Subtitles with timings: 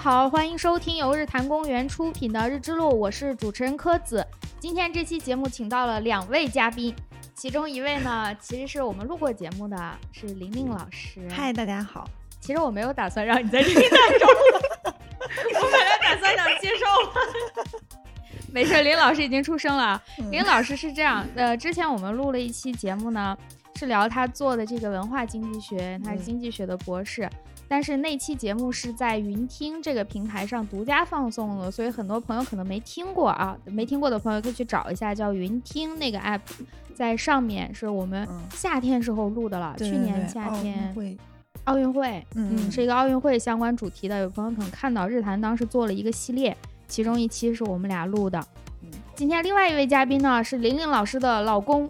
[0.00, 4.26] 家好，欢迎收听由日坛公园出品的《日之路》，我是主持人柯子。
[4.58, 6.96] 今天这期节目请到了两位嘉宾，
[7.34, 9.76] 其中一位呢， 其实是我们录过节目的，
[10.10, 11.28] 是玲玲老师。
[11.28, 12.08] 嗨，大家好。
[12.40, 16.86] 其实我没有打算让你在这里打招呼，我本来打算想接受。
[18.50, 20.02] 没事，林老师已经出生了。
[20.30, 23.36] 林老师是这样，呃，之前我们录了一期节目呢，
[23.74, 27.28] 是聊他做的这个文化经济学，他是经济学的博士。
[27.70, 36.40] 但是那期节目是在云听这个平台上独家放送的，所以很多朋友可能没听过啊，没听过的朋友可以去找一下，叫云听那个 app，
[36.96, 40.92] 在上面是我们夏天时候录的了，去年夏天
[41.62, 46.56] 奥运会，嗯，是一个奥运会相关主题的，有朋友可能看到日坛当时做了一个系列，
[46.88, 48.44] 其中一期是我们俩录的。
[48.82, 51.88] 嗯今天另外一位嘉宾呢是玲玲老师的老公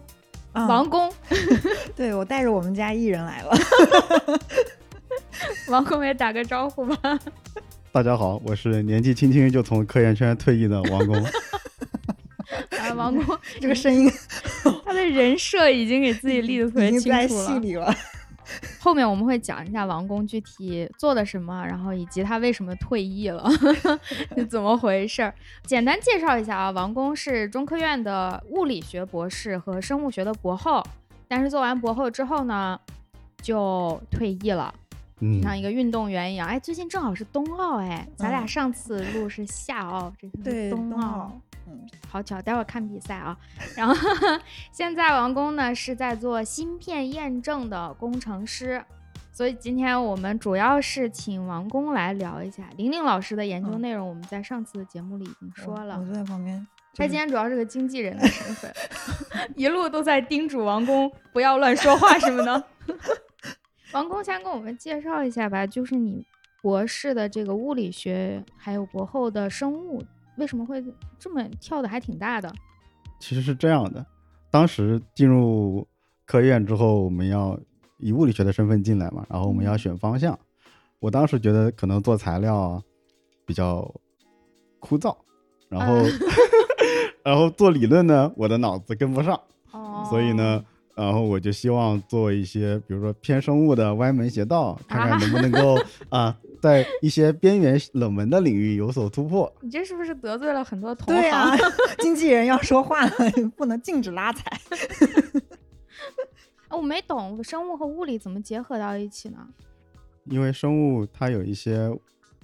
[0.53, 1.11] 王工，
[1.95, 3.51] 对我带着我们家艺人来了。
[5.67, 7.19] 王工也打个招呼吧。
[7.91, 11.15] 大家好，我是年纪轻轻就从科研圈退役的王工。
[12.79, 14.09] 啊，王工 这个声音，
[14.85, 17.45] 他的人设已经给自己立的特别清楚了。
[17.45, 17.93] 戏里了。
[18.81, 23.49] 后面我们会讲一下王工具体做的什么，然后以及他为什么退役了，
[24.35, 25.33] 是怎么回事儿。
[25.63, 30.83] 简单介绍一下啊，王工是中科院的物理学博士和生物学的博后，
[31.29, 32.77] 但是做完博后之后呢，
[33.41, 34.73] 就退役了。
[35.41, 43.37] 像一个运动员一样，哎，最近正好是冬奥，哎，咱俩上次录是夏奥，这次是冬奥，嗯，好巧，待会儿看比赛啊。
[43.75, 43.95] 然后
[44.71, 48.83] 现在王工呢是在做芯片验证的工程师，
[49.31, 54.07] 所以今天我们主要是请王工来聊一下玲玲老师的研究内容。
[54.07, 56.67] 我们在上次的节目里已经说了，我坐在旁边。
[56.93, 58.73] 他今天主要是个经纪人的身份，
[59.55, 62.63] 一路都在叮嘱王工不要乱说话什么的。
[63.93, 66.25] 王工先跟我们介绍一下吧，就是你
[66.61, 70.01] 博士的这个物理学，还有博后的生物，
[70.37, 70.81] 为什么会
[71.19, 72.51] 这么跳的还挺大的？
[73.19, 74.05] 其实是这样的，
[74.49, 75.85] 当时进入
[76.25, 77.59] 科院之后，我们要
[77.97, 80.39] 以物理学的身份进来嘛，然后我们要选方向。
[80.99, 82.81] 我当时觉得可能做材料
[83.45, 83.93] 比较
[84.79, 85.13] 枯燥，
[85.67, 86.01] 然后
[87.23, 89.37] 然后做理论呢，我的脑子跟不上，
[90.09, 90.63] 所以呢。
[90.95, 95.77] 然后我就希望做一些，比如说偏生物的歪门邪道，看看能不能够
[96.09, 99.51] 啊，在一些边缘冷门的领域有所突破。
[99.61, 101.21] 你这是不是得罪了很多同行？
[101.21, 101.55] 对啊，
[101.99, 103.11] 经纪人要说话了，
[103.55, 104.51] 不能禁止拉踩。
[106.69, 109.47] 我没懂，生物和物理怎么结合到一起呢？
[110.25, 111.89] 因为生物它有一些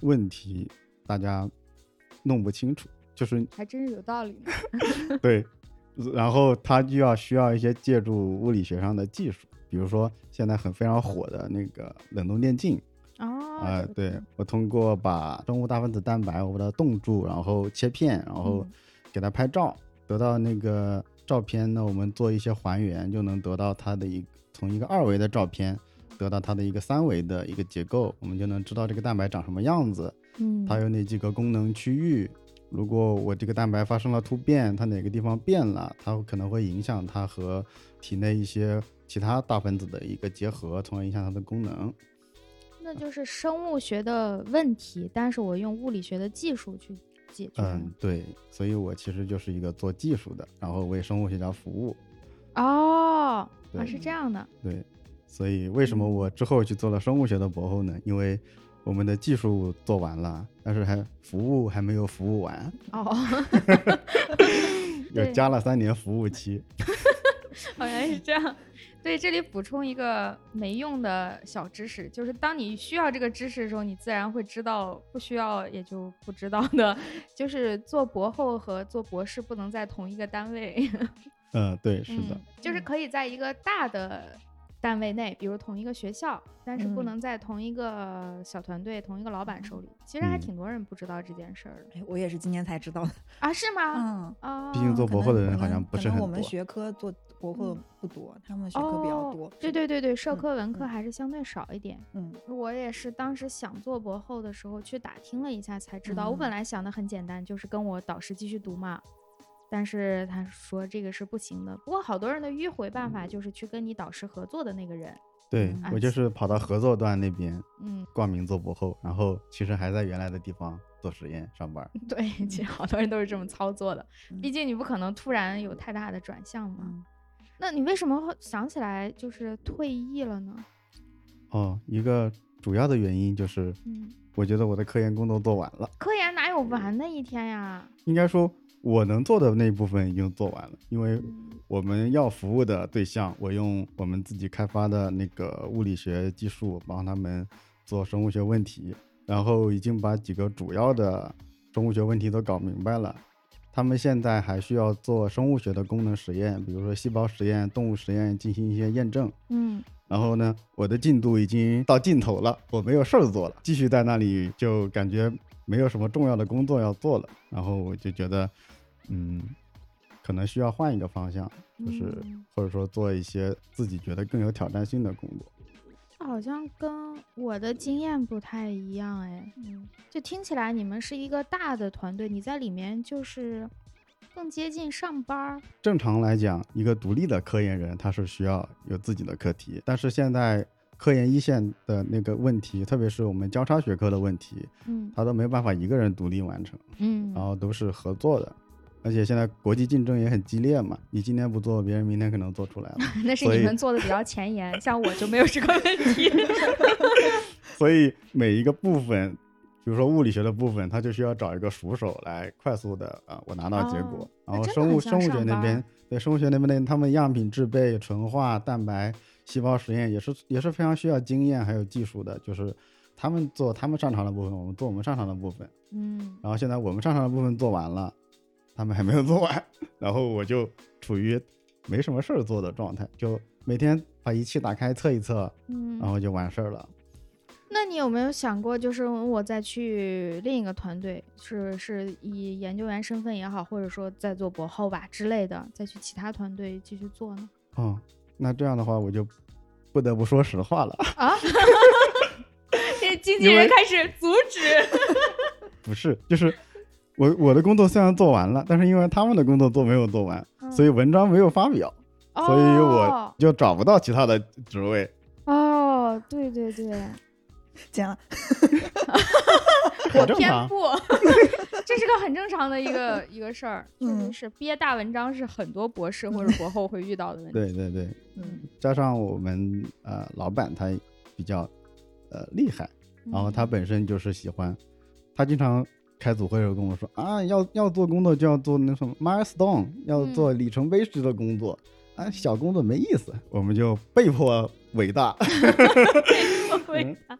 [0.00, 0.70] 问题，
[1.06, 1.48] 大家
[2.22, 4.36] 弄不清楚，就是还真是有道理。
[5.22, 5.46] 对。
[6.14, 12.80] 然后它就要需要一些借助物理学上的技术，比如说现在很非常火的那个冷冻电镜。
[13.18, 13.26] 哦，
[13.64, 18.64] 啊，对我通过把生物大分子蛋白我把它冻住，然后切片，然后
[19.12, 19.76] 给它拍照，
[20.06, 25.76] 得到那个照片呢，我们做一些还原，就能得到它的一从一个二维的照片
[26.16, 32.30] 得到它的一个三维的一个结构，我们就能知道这个蛋白长什么样子，嗯，它有哪几个功能区域。
[32.70, 37.64] 如果我这个蛋白发生了突变，它哪个地方变了，它可能会影响它和
[38.00, 41.92] 体内一些其他大分子的一个结合，从而影响它的功能。
[42.82, 46.96] 那就是生物学的问题，但是我用物理学的技术去
[47.32, 47.62] 解决。
[47.62, 51.96] 嗯，对，所以我其实就是一个做技术的，然后为生物学家服务。
[52.54, 54.46] 哦，啊，是这样的。
[54.62, 54.82] 对，
[55.26, 57.98] 所以为什么我之后去做了生物学的博后呢？
[58.04, 58.38] 因为
[58.88, 63.14] 我们的技术做完了，但是还服务还没有服务完哦，
[65.12, 66.62] 又加了三年服务期，
[67.76, 68.56] 好像是这样。
[69.02, 76.96] 对，这里补充一个没用的小知识，就是当你需要这个知识的时候，你自然会知道；不需要也就不知道的。
[77.36, 80.90] 就是做博后和做博士不能在同一个单位。
[81.52, 84.34] 嗯，对，是的，就是可以在一个大的。
[84.80, 89.88] 单位内，比如同一个学校，但是不能在同一个小团队、同一个老板手里。
[90.04, 92.00] 其实还挺多人不知道这件事儿的。
[92.06, 93.10] 我也是今年才知道的
[93.40, 93.52] 啊？
[93.52, 93.82] 是吗？
[93.96, 94.72] 嗯啊。
[94.72, 96.26] 毕竟做博后的人好像不是很多。
[96.26, 99.50] 我们学科做博后不多，他们学科比较多。
[99.58, 101.98] 对对对对，社科文科还是相对少一点。
[102.12, 106.30] 嗯，我也是当时想做博后的时候去打听了一下才知道。
[106.30, 109.00] 我本来想的很简单，就是跟我导师继续读嘛。
[109.70, 111.76] 但是他说这个是不行的。
[111.78, 115.14] 不过好多人的迂回办法就是去跟你导师合作的那个人。
[115.50, 121.90] 对我就是跑到合作段那边，嗯，挂名做博后，然后其实还在原来的地方做实验上班。
[122.06, 124.04] 对，其实好多人都是这么操作的。
[124.42, 127.02] 毕竟你不可能突然有太大的转向嘛。
[127.58, 130.54] 那你为什么想起来就是退役了呢？
[131.48, 132.30] 哦，一个
[132.60, 135.88] 主要的原因就是，嗯，我觉得我的科研工作做完了。
[135.98, 137.88] 科研哪有完的一天呀？
[138.04, 147.46] 应该说，我能做的那一部分已经做完了，因为嗯我们要服务的对象，我用我们自己开发的那个物理学技术帮他们
[147.84, 148.94] 做生物学问题，
[149.26, 151.34] 然后已经把几个主要的
[151.74, 153.14] 生物学问题都搞明白了。
[153.70, 159.30] 他们现在还需要做生物学的功能实验，比如说细胞实验、动物实验进行一些验证。
[159.50, 165.30] 嗯然后呢，我的进度已经到尽头了，我没有事儿做了，继续在那里就感觉
[165.68, 168.50] 没有什么重要的工作要做了，然后我就觉得，
[169.08, 169.42] 嗯，
[170.22, 171.46] 可能需要换一个方向，
[171.78, 175.46] 就是、嗯或者说做一些自己觉得更有挑战性的工作。
[176.26, 183.68] 好像跟我的经验不太一样哎，嗯就听起来你们是一个大的团队，你在里面就是
[184.34, 185.62] 更接近上班儿。
[185.82, 190.66] 正常来讲，一个独立的科研人他是需要有自己的课题，但是现在
[190.98, 194.56] 科研一线的那个问题，特别是我们交叉学科的问题，
[194.86, 196.78] 嗯他都没办法一个人独立完成。
[196.98, 198.52] 嗯然后都是合作的，
[199.02, 202.98] 而且现在国际竞争也很激烈嘛，你今天不做，别人明天可能做出来了。
[203.24, 206.30] 那是你们做的比较前沿，像我就没有这个问题。
[207.78, 209.36] 所以每一个部分，
[209.88, 214.28] 比如说物理学的部分，它就需要找一个熟手来快速的啊、我拿到结果。
[214.44, 219.10] 然后生物生物学那边，对生物学那边的他们样品制备、纯化、蛋白、
[219.46, 222.76] 细胞实验也是也是非常需要经验还有技术的，就是
[223.16, 225.66] 他们做他们擅长的部分，我们做我们擅长的部分。
[225.92, 228.12] 嗯然后现在我们擅长的部分做完了，
[228.76, 229.64] 他们还没有做完，
[229.98, 230.68] 然后我就
[231.00, 231.40] 处于
[231.86, 236.86] 没什么事儿做的状态，就每天把仪器打开测一测，嗯然后就完事儿了。
[237.70, 247.48] 那你有没有想过，就是我再去另一个团队，是是以研究员身份也好，或者说再做博后吧之类的，再去其他团队继续做呢？
[247.76, 247.98] 哦，
[248.36, 249.26] 那这样的话我就
[249.92, 251.34] 不得不说实话了，啊？
[253.00, 254.60] 这经纪人开始阻止。
[255.82, 256.52] 不是，就是
[257.16, 261.92] 我我的工作虽然做完了，但是因为他们的工作做没有做完，所以文章没有发表，
[262.34, 265.10] 所以我哦就找不到其他的职位。
[265.44, 266.92] 哦，对对对，
[267.92, 268.16] 讲
[270.14, 270.68] 我偏很正常。
[270.68, 270.74] 不，
[271.84, 277.52] 这是个很正常的一个一个事儿，确实嗯是憋大文章是很多博士或者博后会遇到的问题。
[277.52, 280.86] 对对对， 嗯加上我们呃老板他
[281.36, 281.68] 比较
[282.30, 282.88] 呃厉害，
[283.30, 284.74] 然后他嗯本身就是喜欢，
[285.36, 285.84] 他经常
[286.18, 291.78] 开组会的时候跟我说啊，要要做工作就要做那什么 milestone，要嗯做里程碑式的工作，
[292.16, 295.36] 啊，小工作没意思，我们就被迫伟大。
[296.92, 297.38] 为啥？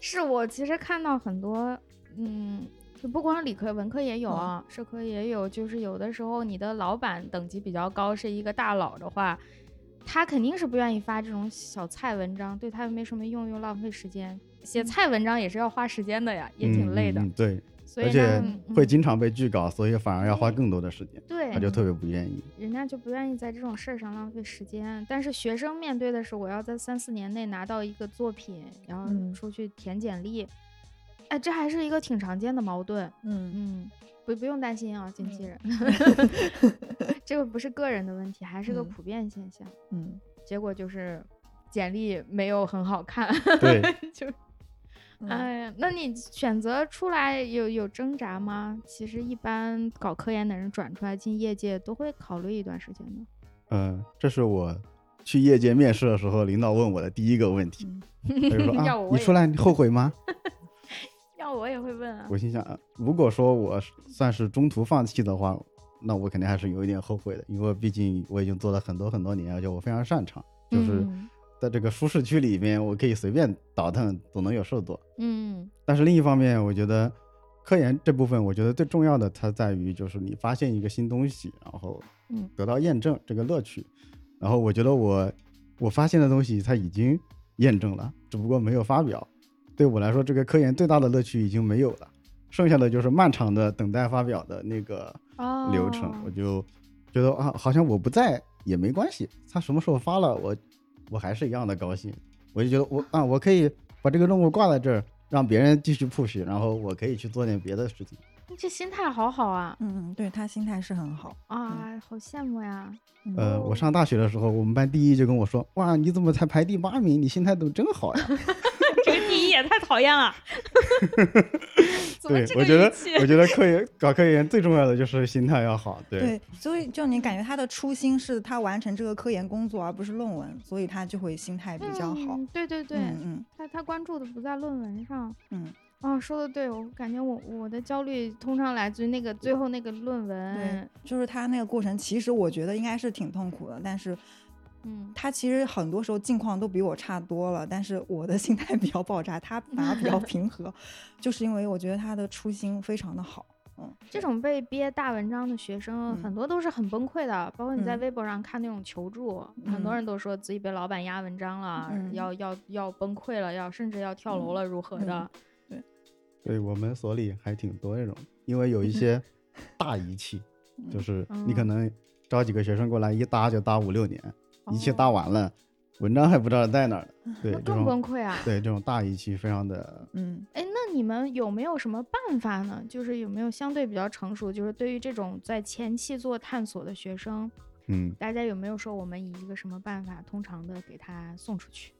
[0.00, 1.78] 是我其实看到很多，
[2.16, 2.66] 嗯，
[3.00, 5.48] 就不光理科，文科也有啊，社科也有。
[5.48, 9.38] 就是有的时候你的老板等级比较高，是一个大佬的话，
[10.04, 14.38] 他肯定是不愿意发这种小菜文章，对他又没什么用，又浪费时间。
[14.64, 17.20] 写菜文章也是要花时间的呀，也挺累的。
[17.36, 18.42] 对，所以而且
[18.74, 22.42] 会经常被拒稿，所以反而要花更多的时间，对他就特别不愿意。
[22.58, 30.46] 人家就不愿意在这种事儿上浪费时间，但是学生面对的是我要在三四年内拿到一个作品，然后嗯出去填简历，
[31.28, 33.10] 哎，这还是一个挺常见的矛盾。
[33.24, 33.90] 嗯嗯，
[34.24, 35.58] 不不用担心啊，经纪人，
[37.24, 39.66] 这个不是个人的问题，还是个嗯普遍现象。
[39.90, 41.22] 嗯结果就是
[41.70, 43.80] 简历没有很好看，对，
[44.12, 44.34] 就嗯
[45.28, 48.78] 哎呀，那你选择出来有有挣扎吗？
[48.84, 53.26] 其实一般搞科研的人转出来进业界都会考虑一段时间的。
[53.70, 54.76] 嗯，这是我
[55.24, 58.02] 去业界面试的时候，领导问我的第一个问题，嗯
[58.50, 60.12] 他就说 啊，要我也你出来你后悔吗？
[61.38, 62.26] 要我也会问啊。
[62.30, 65.58] 我心想，啊如果说我算是中途放弃的话，
[66.00, 71.28] 那我肯定还是有一点后悔的，因为毕竟我已经做了很多很多年，而且我非常擅长，就是嗯
[71.62, 75.00] 在这个舒适区里面，我可以随便倒腾，总能有事做。
[75.18, 77.10] 嗯但是另一方面，我觉得
[77.64, 83.86] 科研这部分，我觉得最重要的它在于就是你发现一个新东西，然后嗯得到验证这个乐趣。
[84.40, 85.32] 然后我觉得我
[85.78, 87.16] 我发现的东西它已经
[87.58, 89.24] 验证了，只不过没有发表。
[89.76, 92.08] 对我来说，这个科研最大的乐趣已经没有了，
[92.50, 96.12] 剩下的就是漫长的等待发表的那个哦流程。
[96.24, 96.60] 我就
[97.12, 100.56] 觉得啊，好像我不在也没关系，他什么时候发了，我
[101.10, 102.12] 我还是一样的高兴。
[102.52, 103.70] 我就觉得我啊，我可以
[104.02, 108.18] 把这个任务挂在这儿，让别人继续 push，然后我可以去做点别的事情。
[108.48, 111.34] 你这心态好好啊嗯，对他心态是很好。
[111.46, 112.92] 啊，好羡慕呀！
[113.24, 117.22] 嗯呃，我上大学的时候，我们班第一就跟我说：“哇，你怎么才排第八名？
[117.22, 118.42] 你心态怎么真好呀这个
[119.32, 120.34] 第一也太讨厌了。
[122.22, 132.36] 对这，个我觉得我觉得科研搞科研最重要的就是心态要好，对，对，所以就你感觉他的初心是他完成这个科研工作，而不是论文，所以他就会心态比较好。
[132.36, 135.34] 嗯对对对，嗯嗯他他关注的不在论文上。
[135.50, 144.16] 嗯，哦，说的对，我感觉我我的焦虑通常来自于那个最后那个论文对文。，就是他那个过程，其实我觉得应该是挺痛苦的，但是
[144.84, 150.72] 嗯，他其实很多时候境况都比我差多了，但是我的 心态比较爆炸，他 反而比较平和，
[151.20, 153.46] 就是因为我觉得他的初心非常的好。
[153.78, 156.16] 嗯，这种被憋大文章的学生嗯。
[156.22, 158.00] 很多都是很崩溃的，包括你在嗯。
[158.00, 159.94] 微博上看那种求助，很多嗯。
[159.94, 162.12] 人都说自己被老板压文章了，嗯。
[162.12, 165.30] 要要要崩溃了，要甚至要跳楼了，如何嗯的？
[165.70, 165.82] 对
[166.44, 169.20] 对我们所里还挺多这种，因为有一些
[169.78, 170.42] 大仪器，
[170.90, 171.90] 就是你可嗯能
[172.28, 174.20] 招几个学生过来一搭就搭五六年，
[174.70, 175.52] 仪器哦搭完了，
[176.00, 177.34] 文章还不知道在哪儿呢。
[177.42, 178.36] 对，更崩溃啊！
[178.44, 182.82] 对这种大仪器非常的嗯哎，那你们有没有什么办法呢？
[182.88, 187.50] 就是有没有相对比较成熟，就是对于这种在前期做探索的学生，
[187.86, 191.92] 嗯大家有没有说我们以一个什么办法，通常的给他送出去？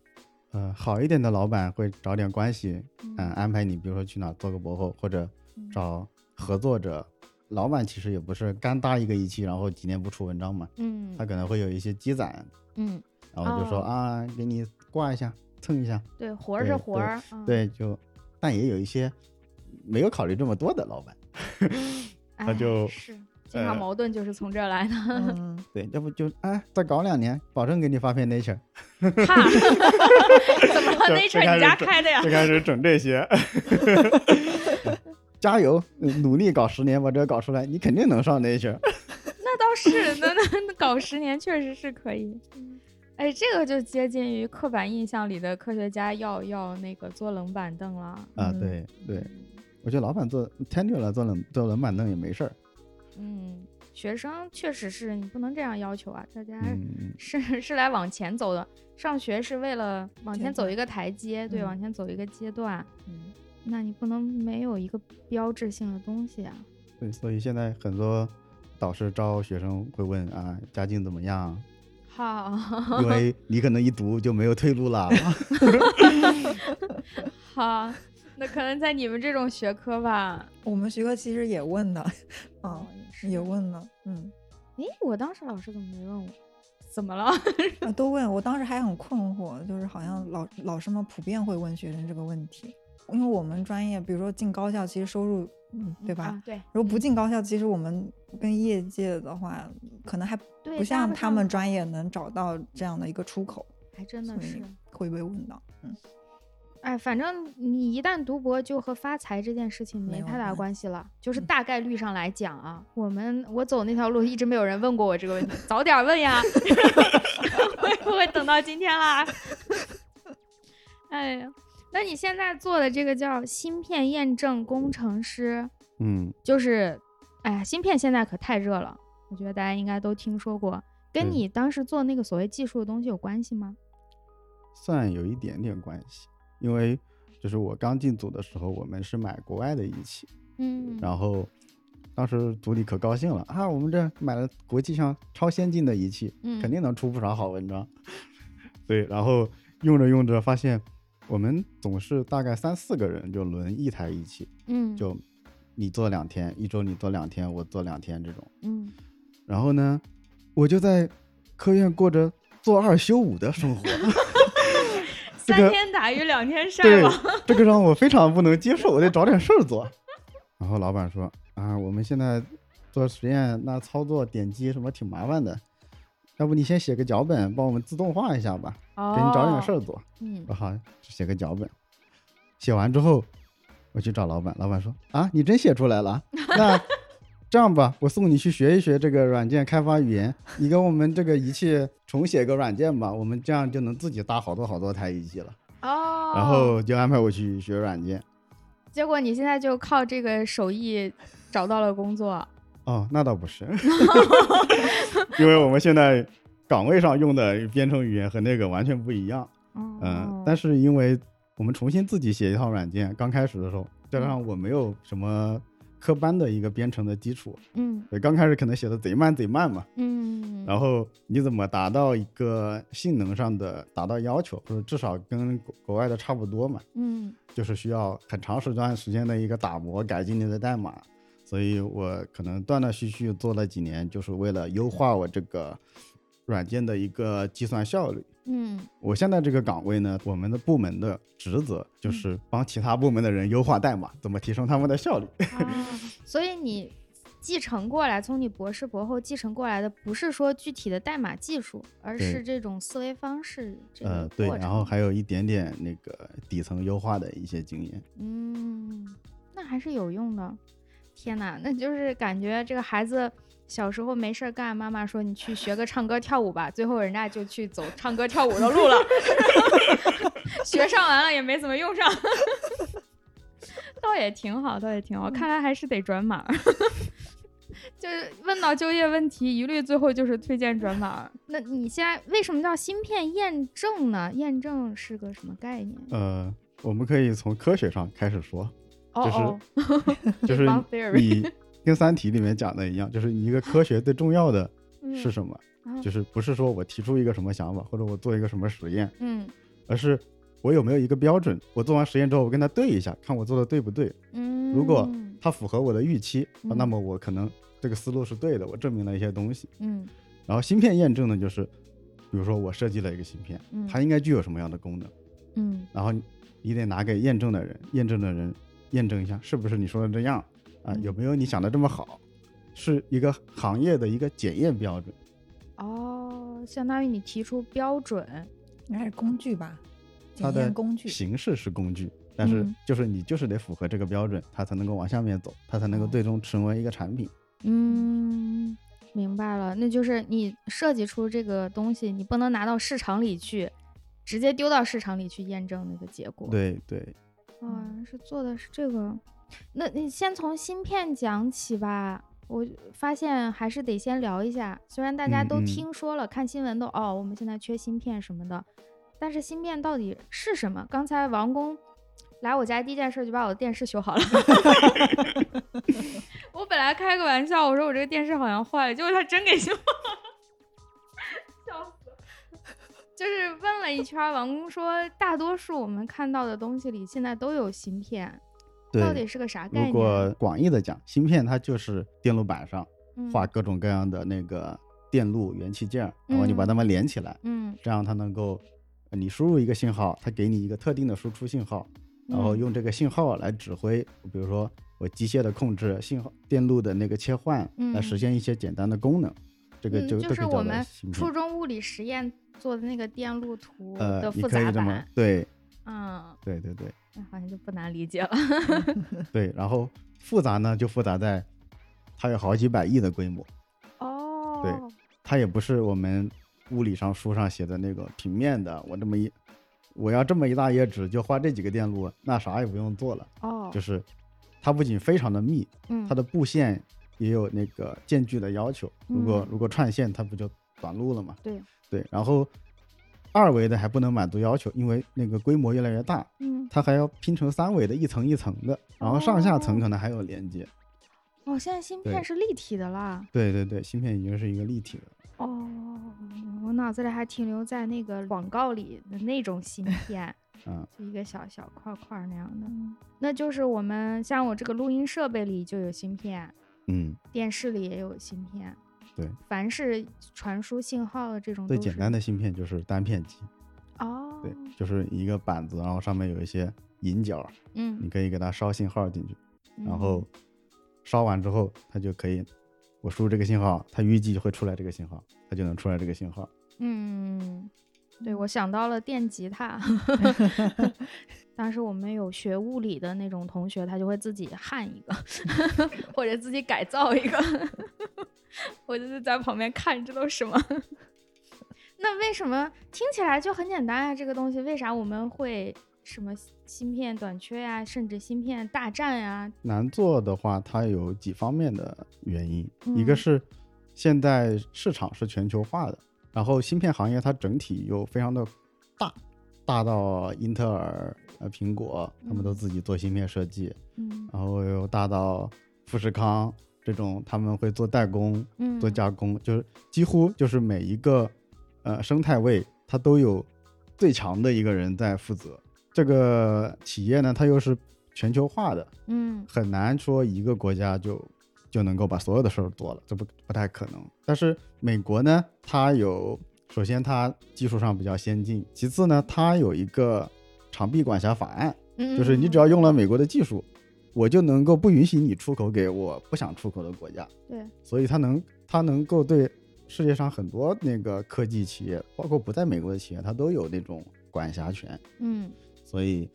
[0.51, 5.29] 呃好一点的老板会找点关系，嗯，嗯安排你，比如说去哪儿做个博后，或者
[5.73, 7.07] 找合作者。
[7.53, 12.45] 老板其实也不是干搭一个仪器，然后几年不出文章嘛，嗯他可能会有一些积攒，
[12.77, 13.01] 嗯，
[13.35, 17.01] 然后就说、哦啊，给你挂一下，蹭一下，对，活儿是活
[17.47, 17.99] 对，就
[18.41, 19.13] 但也有一些
[19.85, 21.15] 没有考虑这么多的老板，
[22.39, 23.13] 他哎就是
[23.49, 24.95] 经常呃矛盾就是从这儿来的。
[25.09, 28.59] 嗯， 对，要不就哎再搞两年，保证给你发篇 Nature，
[29.27, 29.37] 哈，
[30.73, 32.31] 怎么了？Nature 你家开的呀就？
[32.31, 33.29] 开始整这些。
[35.43, 38.79] 加油，努力搞十年把这个搞出来，你肯定能上 Nature。
[39.45, 42.39] 那倒是，那那那搞十年确实是可以。
[43.17, 48.03] 哎，这个就接近于刻板印象里的科学家要要那个坐冷板凳了。
[48.37, 49.25] 啊，嗯对对，
[49.83, 52.53] 我觉得老板坐 tenure 了，坐冷坐冷板凳也没事儿。
[53.19, 53.61] 嗯，
[53.93, 62.85] 学生确实是你不能这样要求啊，大家嗯，是 是来往前走的，上学是为了往前走一个台阶，对，嗯往前走一个阶段。
[63.09, 63.33] 嗯
[63.65, 66.55] 那你不能没有一个标志性的东西啊。
[67.01, 68.29] 对，所以现在很多
[68.79, 71.61] 导师招学生会问啊，家境怎么样？
[72.15, 72.59] 好，
[73.03, 75.09] 因为你可能一读就没有退路了。
[77.55, 77.91] 好，
[78.37, 80.47] 那可能在你们这种学科吧。
[80.63, 82.01] 我们学科其实也问的，
[82.61, 82.87] 啊哦，，
[83.23, 83.39] 也。
[83.39, 84.31] 问了，嗯，
[84.77, 86.29] 诶，我当时老师怎么没问我？
[86.93, 87.25] 怎么了？
[87.81, 88.31] 啊都问。
[88.31, 92.75] 我当时还很困惑，就是好像老老师们普遍会问学生这个问题，
[93.09, 96.25] 因为我们专业，比如说进高校，其实收入，嗯，对吧？
[96.25, 99.69] 啊、对，如果不进高校，其实我们跟业界的话，
[100.05, 100.37] 可能还
[100.77, 103.67] 不像他们专业，能找到这样的一个出口，
[103.97, 104.63] 还真的是。
[104.93, 105.61] 会被问到。
[105.83, 105.97] 嗯，
[106.83, 111.05] 哎，反正你一旦读博，就和发财这件事情没太大关关系了。
[111.21, 116.41] 就是嗯大概率上来讲啊，我们我走那条路一直没有人问过我这个问题，早点问呀，
[117.81, 119.27] 会不会等到今天啦？
[121.11, 121.53] 哎呀，
[121.93, 125.69] 那你现在做的这个叫芯片验证工程师，
[125.99, 126.99] 嗯，就是，
[127.43, 130.83] 哎呀，芯片现在可太热了，我觉得大家应该都听说过。
[131.13, 133.77] 跟你当时做那个所谓技术的东西有关系吗？
[134.75, 136.27] 算有一点点关系，
[136.59, 136.99] 因为
[137.39, 141.47] 就是我刚进组的时候，我们是买国外的仪器，嗯，然后
[142.15, 147.87] 当时组里可高兴了啊，我们这买了国际上超先进的仪器，嗯肯定能出不少好文章。
[148.89, 149.47] 对，然后
[149.83, 150.81] 用着用着发现，
[151.33, 155.17] 我们总是大概三四个人就轮一台仪器，嗯，就
[155.75, 158.47] 你做两天，一周你做两天，我做两天这种。
[158.61, 158.93] 嗯。
[159.47, 159.99] 然后呢，
[160.53, 161.09] 我就在
[161.57, 163.83] 科院过着做二休五的生活。
[165.47, 167.11] 这三天打鱼两天晒网。，
[167.47, 169.91] 这个让我非常不能接受，我得找点事儿做。
[170.61, 172.43] 然后老板说啊，我们现在
[172.91, 175.59] 做实验，那操作点击什么挺麻烦的，
[176.39, 180.01] 要不你先写个脚本，帮我们自动化一下吧，哦，给你找点事儿做。
[180.21, 181.69] 嗯我好写个脚本，
[182.59, 183.25] 写完之后
[183.93, 186.23] 我去找老板，老板说啊，你真写出来了，
[186.57, 186.81] 那
[187.51, 195.53] 这样吧，我送你去学一学这个软件开发语言，你给我们这个仪器重写个软件吧，我们这样就能自己搭好多好多台仪器了。
[195.83, 198.23] 哦，然后就安排我去学软件。
[198.91, 201.13] 结果你现在就靠这个手艺
[201.51, 202.47] 找到了工作。
[202.85, 203.65] 哦，那倒不是，
[205.39, 206.27] 因为我们现在
[206.69, 209.49] 岗位上用的编程语言和那个完全不一样。
[209.75, 211.19] 嗯嗯，但是因为
[211.57, 215.61] 我们重新自己写一套软件，刚开始的时候，加嗯上我没有什么
[215.99, 219.87] 科班的一个编程的基础，嗯对，刚开始可能写的贼慢贼慢嘛。
[219.97, 226.81] 嗯嗯，然后你怎么达到一个性能上的达到要求，或者至少跟国国外的差不多嘛？
[226.95, 230.95] 嗯就是需要很长时段时间的一个打磨改进你的代码，
[231.53, 235.79] 所以我可能断断续续做了几年，就是为了优化我这个
[236.47, 238.25] 软件的一个计算效率。
[238.47, 245.27] 嗯我现在这个岗位呢，我们的部门的职责就是帮其他部门的人优化代码，怎么提升他们的效率。
[245.45, 245.87] 啊，
[246.25, 246.91] 所以你
[247.39, 253.77] 继承过来，从你博士博后继承过来的，不是说具体的代码技术，而是这种思维方式。
[254.01, 258.03] 呃，对，然后还有一点点那个底层优化的一些经验。
[258.19, 259.07] 嗯，
[259.55, 260.57] 那还是有用的。
[261.15, 263.31] 天哪，那就是感觉这个孩子
[263.67, 268.97] 小时候没事儿干，妈妈说你去学个唱歌跳舞吧，最后人家就去走唱歌跳舞的路了，
[270.65, 272.13] 学上完了也没怎么用上，
[274.03, 275.31] 倒也挺好，倒也挺好。
[275.31, 276.45] 看来还是得转码。
[277.99, 281.31] 就是问到就业问题，一律最后就是推荐转码。
[281.47, 284.31] 那你现在为什么叫芯片验证呢？
[284.35, 285.97] 验证是个什么概念？
[286.11, 286.53] 呃，
[286.83, 288.71] 我们可以从科学上开始说，哦
[289.15, 289.61] 就是哦，
[290.47, 290.67] 就是
[291.15, 291.43] 你
[291.85, 294.69] 跟《三体》里面讲的一样，就是你一个科学最重要的
[295.15, 295.59] 是什么？
[295.85, 299.45] 嗯就是不是说我提出一个什么想法，或者我做一个什么实验，嗯
[299.89, 300.19] 而是
[300.61, 304.13] 我有没有一个标准，我做完实验之后，我跟他对一下，看我做的对不对。
[304.33, 307.51] 嗯，如果它符合我的预期，那么我可能
[307.81, 309.69] 这个思路是对的，我证明了一些东西。
[309.81, 310.07] 嗯
[310.47, 311.65] 然后芯片验证呢，就是
[312.31, 315.09] 比如说我设计了一个芯片，嗯它应该具有什么样的功能，
[315.57, 316.13] 嗯然后
[316.63, 318.55] 你得拿给验证的人，验证的人
[318.93, 320.39] 验证一下是不是你说的这样
[320.83, 322.19] 啊，嗯有没有你想的这么好，
[322.75, 325.15] 是一个行业的一个检验标准。
[325.77, 328.27] 哦，相当于你提出标准，
[328.89, 329.79] 应该是工具吧，
[330.35, 331.09] 检它的验工具。
[331.09, 337.29] 形式是工具，但是嗯就是你就是得符合这个标准，它才能够往下面走，它才能够哦最终成为一个产品。
[337.65, 338.77] 嗯，
[339.13, 343.71] 明白了，那就是你设计出这个东西，你不能拿到市场里去，
[344.25, 347.15] 直接丢到市场里去验证那个结果。，对对，
[347.63, 349.17] 哦，是做的是这个。
[349.73, 352.25] 那你先从芯片讲起吧。
[352.49, 358.63] 我发现还是得先聊一下，虽然大家都听说了，看新闻都哦，我们现在缺芯片什么的，
[359.19, 360.87] 但是芯片到底是什么？
[360.91, 361.79] 刚才王工
[362.41, 364.23] 来我家第一件事就把我的电视修好了。
[366.53, 369.73] 我本来开个玩笑，我说我这个电视好像坏了，结果他真给修。
[373.23, 378.41] 就是问了一圈儿，王工说，大多数我们看到的东西里现在都有芯片，
[378.93, 379.25] 到底。
[379.25, 379.87] 是个啥概念？
[379.87, 382.85] 如果广义的讲，芯片它就是电路板上
[383.17, 384.77] 嗯画各种各样的那个
[385.09, 388.61] 电路元器件儿，然后你把它们连起来，嗯，这样它能够，
[389.11, 391.87] 呃你输入一个信号，它给你一个特定的输出信号，
[392.27, 397.61] 然后嗯用这个信号来指挥，比如说我机械的控制、信号电路的那个切换，
[397.95, 399.33] 来实嗯现一些简单的功能。
[399.83, 405.47] 这个嗯就是我们初中物理实验做的那个电路图的，复杂版，对。
[405.85, 406.87] 嗯，对对对。
[407.15, 408.31] 那好像就不难理解了。
[409.33, 409.91] 对，然后
[410.21, 411.45] 复杂呢就复杂在
[412.17, 413.45] 它有好几百亿的规模，
[413.99, 414.73] 哦，对
[415.25, 416.31] 它也不是我们
[416.71, 419.31] 物理上书上写的那个平面的，我这么一
[419.95, 424.01] 我要这么一大页纸就画这几个电路，那啥也不用做了，哦，就是
[424.63, 426.81] 它不仅非常的密，嗯，它的布线
[427.23, 431.37] 也有那个间距的要求，如果嗯如果串线，它不就短路了嘛？
[431.43, 432.47] 对对，然后
[433.31, 440.67] 二维的还不能满足要求，因为那个规模越来越大，嗯，它还要拼成三维的，一层一层的，然后上下层哦可能还有连接。
[441.45, 443.25] 哦，现在芯片是立体的啦。
[443.33, 445.05] 对对对，芯片已经是一个立体的。
[445.39, 445.69] 哦，
[446.65, 450.35] 我脑子里还停留在那个广告里的那种芯片，
[450.67, 452.67] 嗯，就一个小小块块儿那样的。
[452.67, 456.53] 嗯那就是我们像我这个录音设备里就有芯片，
[456.87, 458.77] 嗯，电视里也有芯片。
[459.15, 463.37] 对，凡是传输信号的这种最简单的芯片就是单片机，
[463.99, 469.37] 哦，对，就是一个板子，然后上面有一些引脚，嗯，你可以给它烧信号进去，
[469.77, 470.27] 然嗯后
[471.05, 472.43] 烧完之后，它就可以，
[473.03, 476.49] 我输入这个信号，它预计会出来这个信号，它就能出来这个信号。
[476.79, 477.69] 嗯，
[478.25, 479.79] 对，我想到了电吉他。
[481.55, 485.15] 当时我们有学物理的那种同学，他就会自己焊一个，
[486.15, 487.39] 或者自己改造一个。
[488.87, 490.59] 我就是在旁边看，这都什么？
[491.99, 494.15] 那为什么听起来就很简单啊？
[494.15, 496.35] 这个东西为啥我们会什么
[496.67, 503.43] 芯片短缺呀、甚至芯片大战呀、难做的话，它有几方面的原因，一个嗯是
[503.95, 505.99] 现在市场是全球化的，
[506.33, 508.45] 然后芯片行业它整体又非常的
[508.99, 509.15] 大，
[509.73, 515.49] 大到英特尔、呃苹果他们都嗯自己做芯片设计，嗯然后又大到
[515.87, 516.53] 富士康，
[516.85, 521.29] 这种他们会做代工、嗯，做加工，就是几乎就是每一个
[521.85, 523.43] 呃生态位，它都有
[523.97, 525.59] 最强的一个人在负责。
[525.91, 527.75] 这个企业呢，它又是
[528.15, 531.19] 全球化的，嗯很难说一个国家就
[531.71, 534.05] 就能够把所有的事儿做了，这不不太可能。
[534.27, 536.39] 但是美国呢，它有
[536.73, 540.29] 首先它技术上比较先进，其次呢，它有一个
[540.71, 543.63] 长臂管辖法案，嗯，就是你只要用了美国的技术，
[544.15, 547.29] 我就能够不允许你出口给我不想出口的国家。
[547.47, 549.47] 对，所以它能它能够对
[549.87, 554.99] 世界上很多那个科技企业，包括不在美国的企业，它都有那种管辖权。
[555.19, 555.51] 嗯
[555.85, 556.27] 所以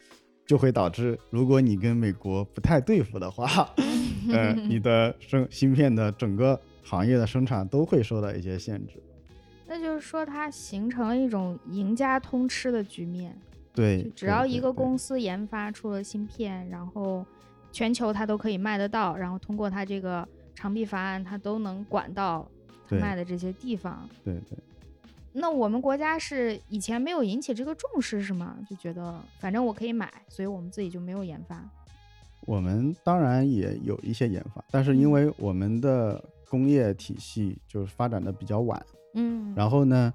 [0.46, 3.68] 就会导致，如果你跟美国不太对付的话，
[4.32, 9.02] 呃，你的生芯片的整个行业的生产都会受到一些限制。
[9.68, 13.38] 那就是说它形成了一种赢家通吃的局面，
[13.74, 17.26] 对就，只要一个公司，研发出了芯片，然后
[17.72, 22.50] 全球它都可以卖得到，然后通过它这个长臂法案，它都能管到
[22.88, 24.08] 它卖的这些地方。
[24.24, 24.58] 对对，
[25.34, 28.58] 那我们国家是以前没有引起这个重视是吗？
[28.70, 31.62] 就觉得反正我可以买，所以我们自己就没有研发。
[32.46, 38.82] 我们当然也有一些研发，但是因为我们的工业体系就是发展的比较晚，
[39.14, 40.14] 嗯，然后呢，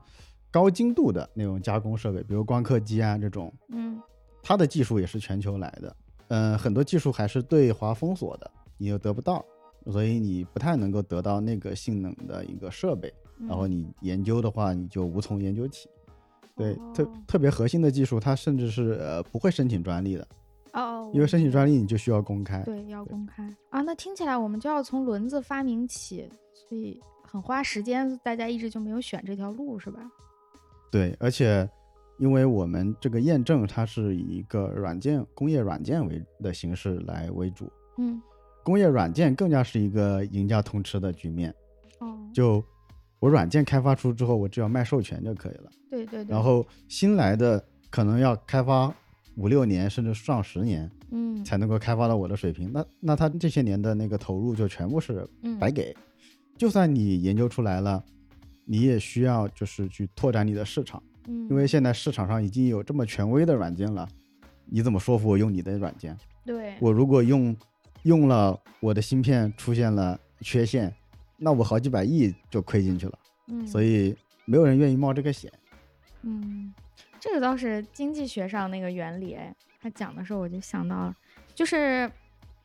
[0.50, 4.00] 高精度的那种加工设备，比如光刻机啊这种，嗯
[4.42, 5.96] 它的技术也是全球来的，
[6.28, 9.44] 嗯、很多技术还是对华封锁的，你又得不到，
[9.86, 15.88] 所以你不太能够得到那个性能的一个设备，嗯，然后你研究的话，你就无从研究起。
[16.54, 20.28] 对，特哦特别核心的技术，它甚至是呃不会申请专利的，
[20.74, 21.50] 哦，因为申请。
[21.50, 22.62] 专利你就需要公开。
[22.64, 23.80] 对，要公开啊。
[23.80, 27.00] 那听起来我们就要从轮子发明起，所以
[27.32, 30.00] 很花时间，大家一直就没有选这条路，是吧？
[30.90, 31.66] 对，而且
[32.18, 38.20] 因为我们这个验证它是以一个软件工业软件为的形式来为主，嗯，
[38.62, 41.54] 工业软件更加是一个赢家通吃的局面。
[42.00, 42.62] 哦，就
[43.18, 45.70] 我软件开发出之后，我只要卖授权就可以了。
[45.88, 46.30] 对对对。
[46.30, 48.94] 然后新来的可能要开发
[49.38, 52.70] 五六年，甚至上十年嗯，才能够开发到我的水平。
[52.70, 55.96] 那那他这些年的那个投入就全部是嗯白给。
[56.56, 58.02] 就算你研究出来了，
[58.64, 64.08] 你也需要就是去拓展你的市场，嗯，因为现在市场上已经有这么权威的软件了，
[64.66, 66.16] 你怎么说服我用你的软件？
[66.44, 67.56] 对，我如果用
[68.02, 70.94] 用了我的芯片出现了缺陷，
[71.36, 73.18] 那我好几百亿就亏进去了。
[73.48, 75.50] 嗯，所以没有人愿意冒这个险。
[76.22, 76.72] 嗯，
[77.18, 81.16] 这个倒是经济学上那个原理，哎，他讲的时候我就想到了，
[81.54, 82.10] 就是，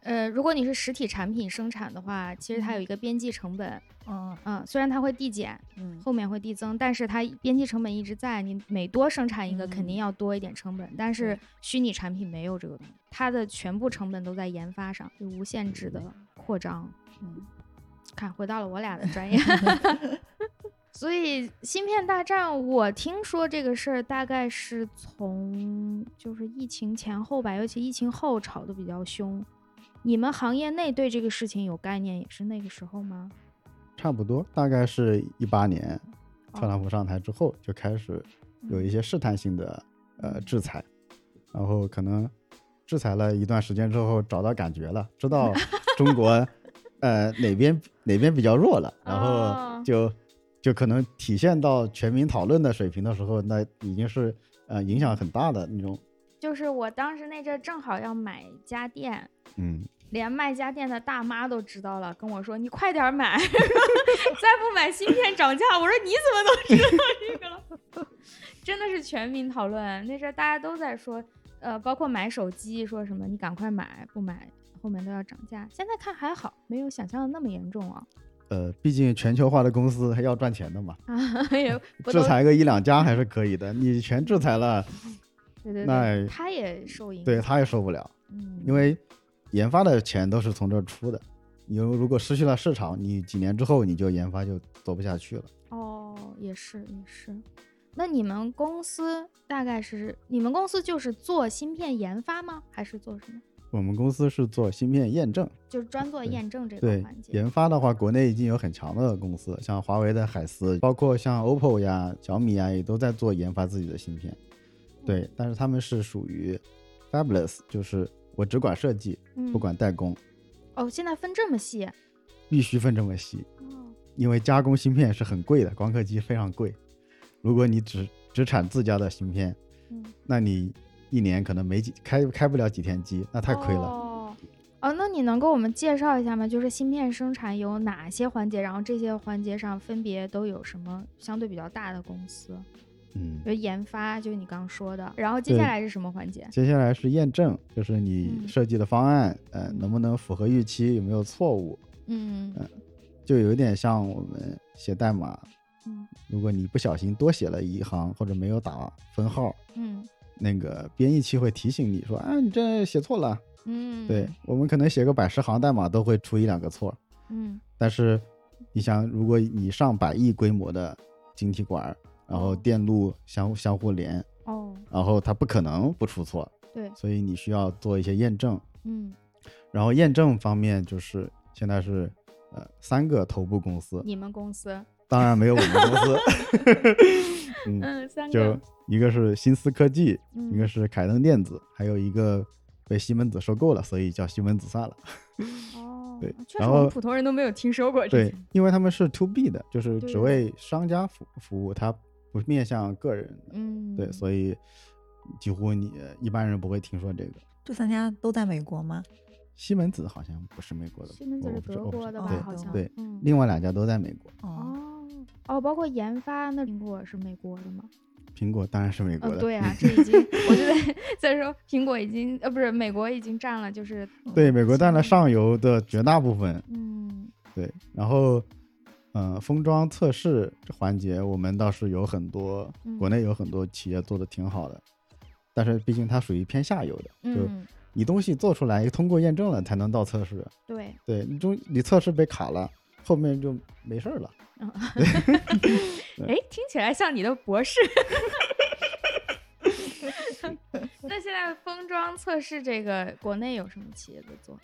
[0.08, 6.00] 呃，如果你是实体产品生产的话，其实它有一个边际成本，嗯嗯，虽然它会递减，嗯。
[6.00, 10.00] 后面会递增，但是它边际成本一直在，你每多生产一个肯定嗯。
[10.00, 11.38] 要多一点成本，但是。
[11.62, 16.02] 虚拟产品没有这个东西，它的全部成本都在研发上，就无限制的
[16.38, 16.90] 扩张。
[17.20, 17.42] 嗯。
[18.16, 19.38] 看，回到了我俩的专业。
[20.94, 29.46] 所以芯片大战，我听说这个事儿大概是从就是疫情前后吧，尤其疫情后炒得比较凶。
[30.04, 33.30] 你们行业内对这个事情有概念，也是那个时候吗？
[33.98, 36.00] 差不多，大概是一八年，
[36.54, 38.24] 特朗哦普上台之后就开始
[38.70, 39.84] 有一些试探性的
[40.22, 40.84] 呃制裁，
[41.52, 42.30] 然后可能
[42.86, 45.52] 制裁了一段时间之后找到感觉了，知道
[45.98, 46.30] 中国
[47.00, 49.78] 呃哪边哪边比较弱了，然哦。
[49.78, 50.12] 后就
[50.62, 54.36] 就可能体现到全民讨论的水平的时候，那已经是
[54.68, 55.98] 呃影响很大的那种，
[56.40, 67.64] 就是我当时那阵儿正好要买家电，嗯，连卖家电的大妈都知道了，跟我说：“你快点买， 再不买芯片涨价。”我说：“你怎么都知道这个了？”
[68.64, 71.24] 真的是全民讨论，那阵儿大家都在说，
[71.62, 74.48] 呃，包括买手机，说什么你赶快买，不买
[74.82, 75.68] 后面都要涨价。
[75.72, 78.04] 现在看还好，没有想象的那么严重啊。
[78.50, 81.16] 呃，毕竟全球化的公司还要赚钱的嘛，啊，
[81.52, 84.86] 也不制都裁个一两家还是可以的，你全制裁了，
[85.74, 87.26] 对对对，那他也受影响。
[87.26, 88.10] 对他也受不了。
[88.32, 88.98] 嗯，因为
[89.52, 91.20] 研发的钱都是从这儿出的，
[91.66, 95.44] 你如果失去了市场，你几年之后你就研发就做不下去了。
[95.70, 97.36] 哦，也是也是。
[97.96, 102.62] 那你们公司大概是你们公司就是做芯片研发吗？
[102.70, 103.42] 还是做什么？
[103.72, 107.34] 我们公司是做芯片验证，就是专做验证这个环节。
[107.34, 114.36] 研发的话，国内已经有很强的公司，像华为的海思，包括像 OPPO 呀、小米呀，也都在做研发自己的芯片。
[115.08, 116.60] 对，但是他们是属于
[117.12, 120.16] fabulous，就是我只管设计，嗯不管代工，
[120.76, 121.90] 哦，现在分这么细。
[122.50, 123.44] 必须分这么细。
[123.60, 123.76] 哦，
[124.16, 126.74] 因为加工芯片是很贵的，光刻机非常贵。
[127.42, 129.56] 如果你只只产自家的芯片，
[129.90, 130.74] 嗯，那你
[131.10, 133.82] 一年可能没几开开不了几天机，那太亏了。
[133.82, 134.36] 哦，
[134.82, 136.48] 哦，那你能给我们介绍一下吗？
[136.48, 142.58] 就是芯片生产有哪些环节，然后这些环节上分别都有什么相对比较大的公司？
[143.46, 143.58] 嗯。
[143.58, 146.48] 研发，就是你刚刚说的，然后接下来是什么环节？
[146.52, 148.48] 接下来是验证，就是你嗯。
[148.48, 149.80] 设计的方案，呃，嗯。
[149.80, 151.78] 能不能符合预期，有没有错误，
[152.08, 152.54] 嗯
[153.26, 155.40] 就有点像我们写代码，
[155.86, 156.08] 嗯。
[156.28, 160.04] 如果你不小心多写了一行或者没有打分号，嗯。
[160.40, 163.38] 那个编译器会提醒你说，啊，你这写错了。
[163.66, 166.96] 嗯，对我们可能写个百十行代码都会出一两个错，
[167.30, 167.60] 嗯。
[167.78, 168.22] 但是
[168.72, 170.98] 你想，如果你上百亿规模的
[171.36, 171.94] 晶体管，
[172.28, 178.60] 然后哦电路相相互连，哦，然后它不可能不出错，对，所以你需要做一些验证。
[178.84, 179.14] 嗯，
[179.72, 182.12] 然后验证方面就是现在是
[182.54, 186.18] 呃三个头部公司，你们公司，当然没有我们公司，
[187.68, 190.52] 嗯，嗯，三就，一个是新思科技，嗯。
[190.54, 192.46] 一个是凯登电子，还有一个
[192.86, 194.98] 被西门子收购了，所以叫西门子算了。
[195.76, 201.94] 哦， 对然后普通人都没有听说过这对，，因为他们是 to B 的，就是只为商家服服务，它
[202.40, 203.54] 不面向个人的。
[203.54, 204.56] 嗯，对，所以
[205.40, 207.34] 几乎你一般人不会听说这个。
[207.64, 209.04] 这三家都在美国吗？
[209.56, 214.32] 西门子好像不是美国的，西门子是德国的吧好像对，嗯另外两家都在美国。
[214.48, 214.78] 哦，
[215.48, 217.84] 哦哦，包括研发，那苹果是美国的吗？
[218.38, 220.14] 苹果当然是美国哦，的，对啊，这已经，
[220.48, 226.64] 我就在在说苹果已经呃不是美国已经占了，就是对，美国占了上游的绝大部分。
[226.70, 228.40] 嗯对，然后，
[229.14, 234.80] 嗯、封装测试这环节，我们倒是有很多，国嗯内有很多企业做的挺好的，
[235.54, 240.46] 但是毕竟它属于偏下游的，就嗯，你东西做出来，通过验证了才能到测试。
[240.68, 242.70] 对，对你中你测试被卡了，
[243.04, 244.30] 后面就没事儿了。
[246.28, 247.80] 哎，听起来像你的博士。
[251.02, 254.60] 那现在封装测试这个，国内有什么企业在做？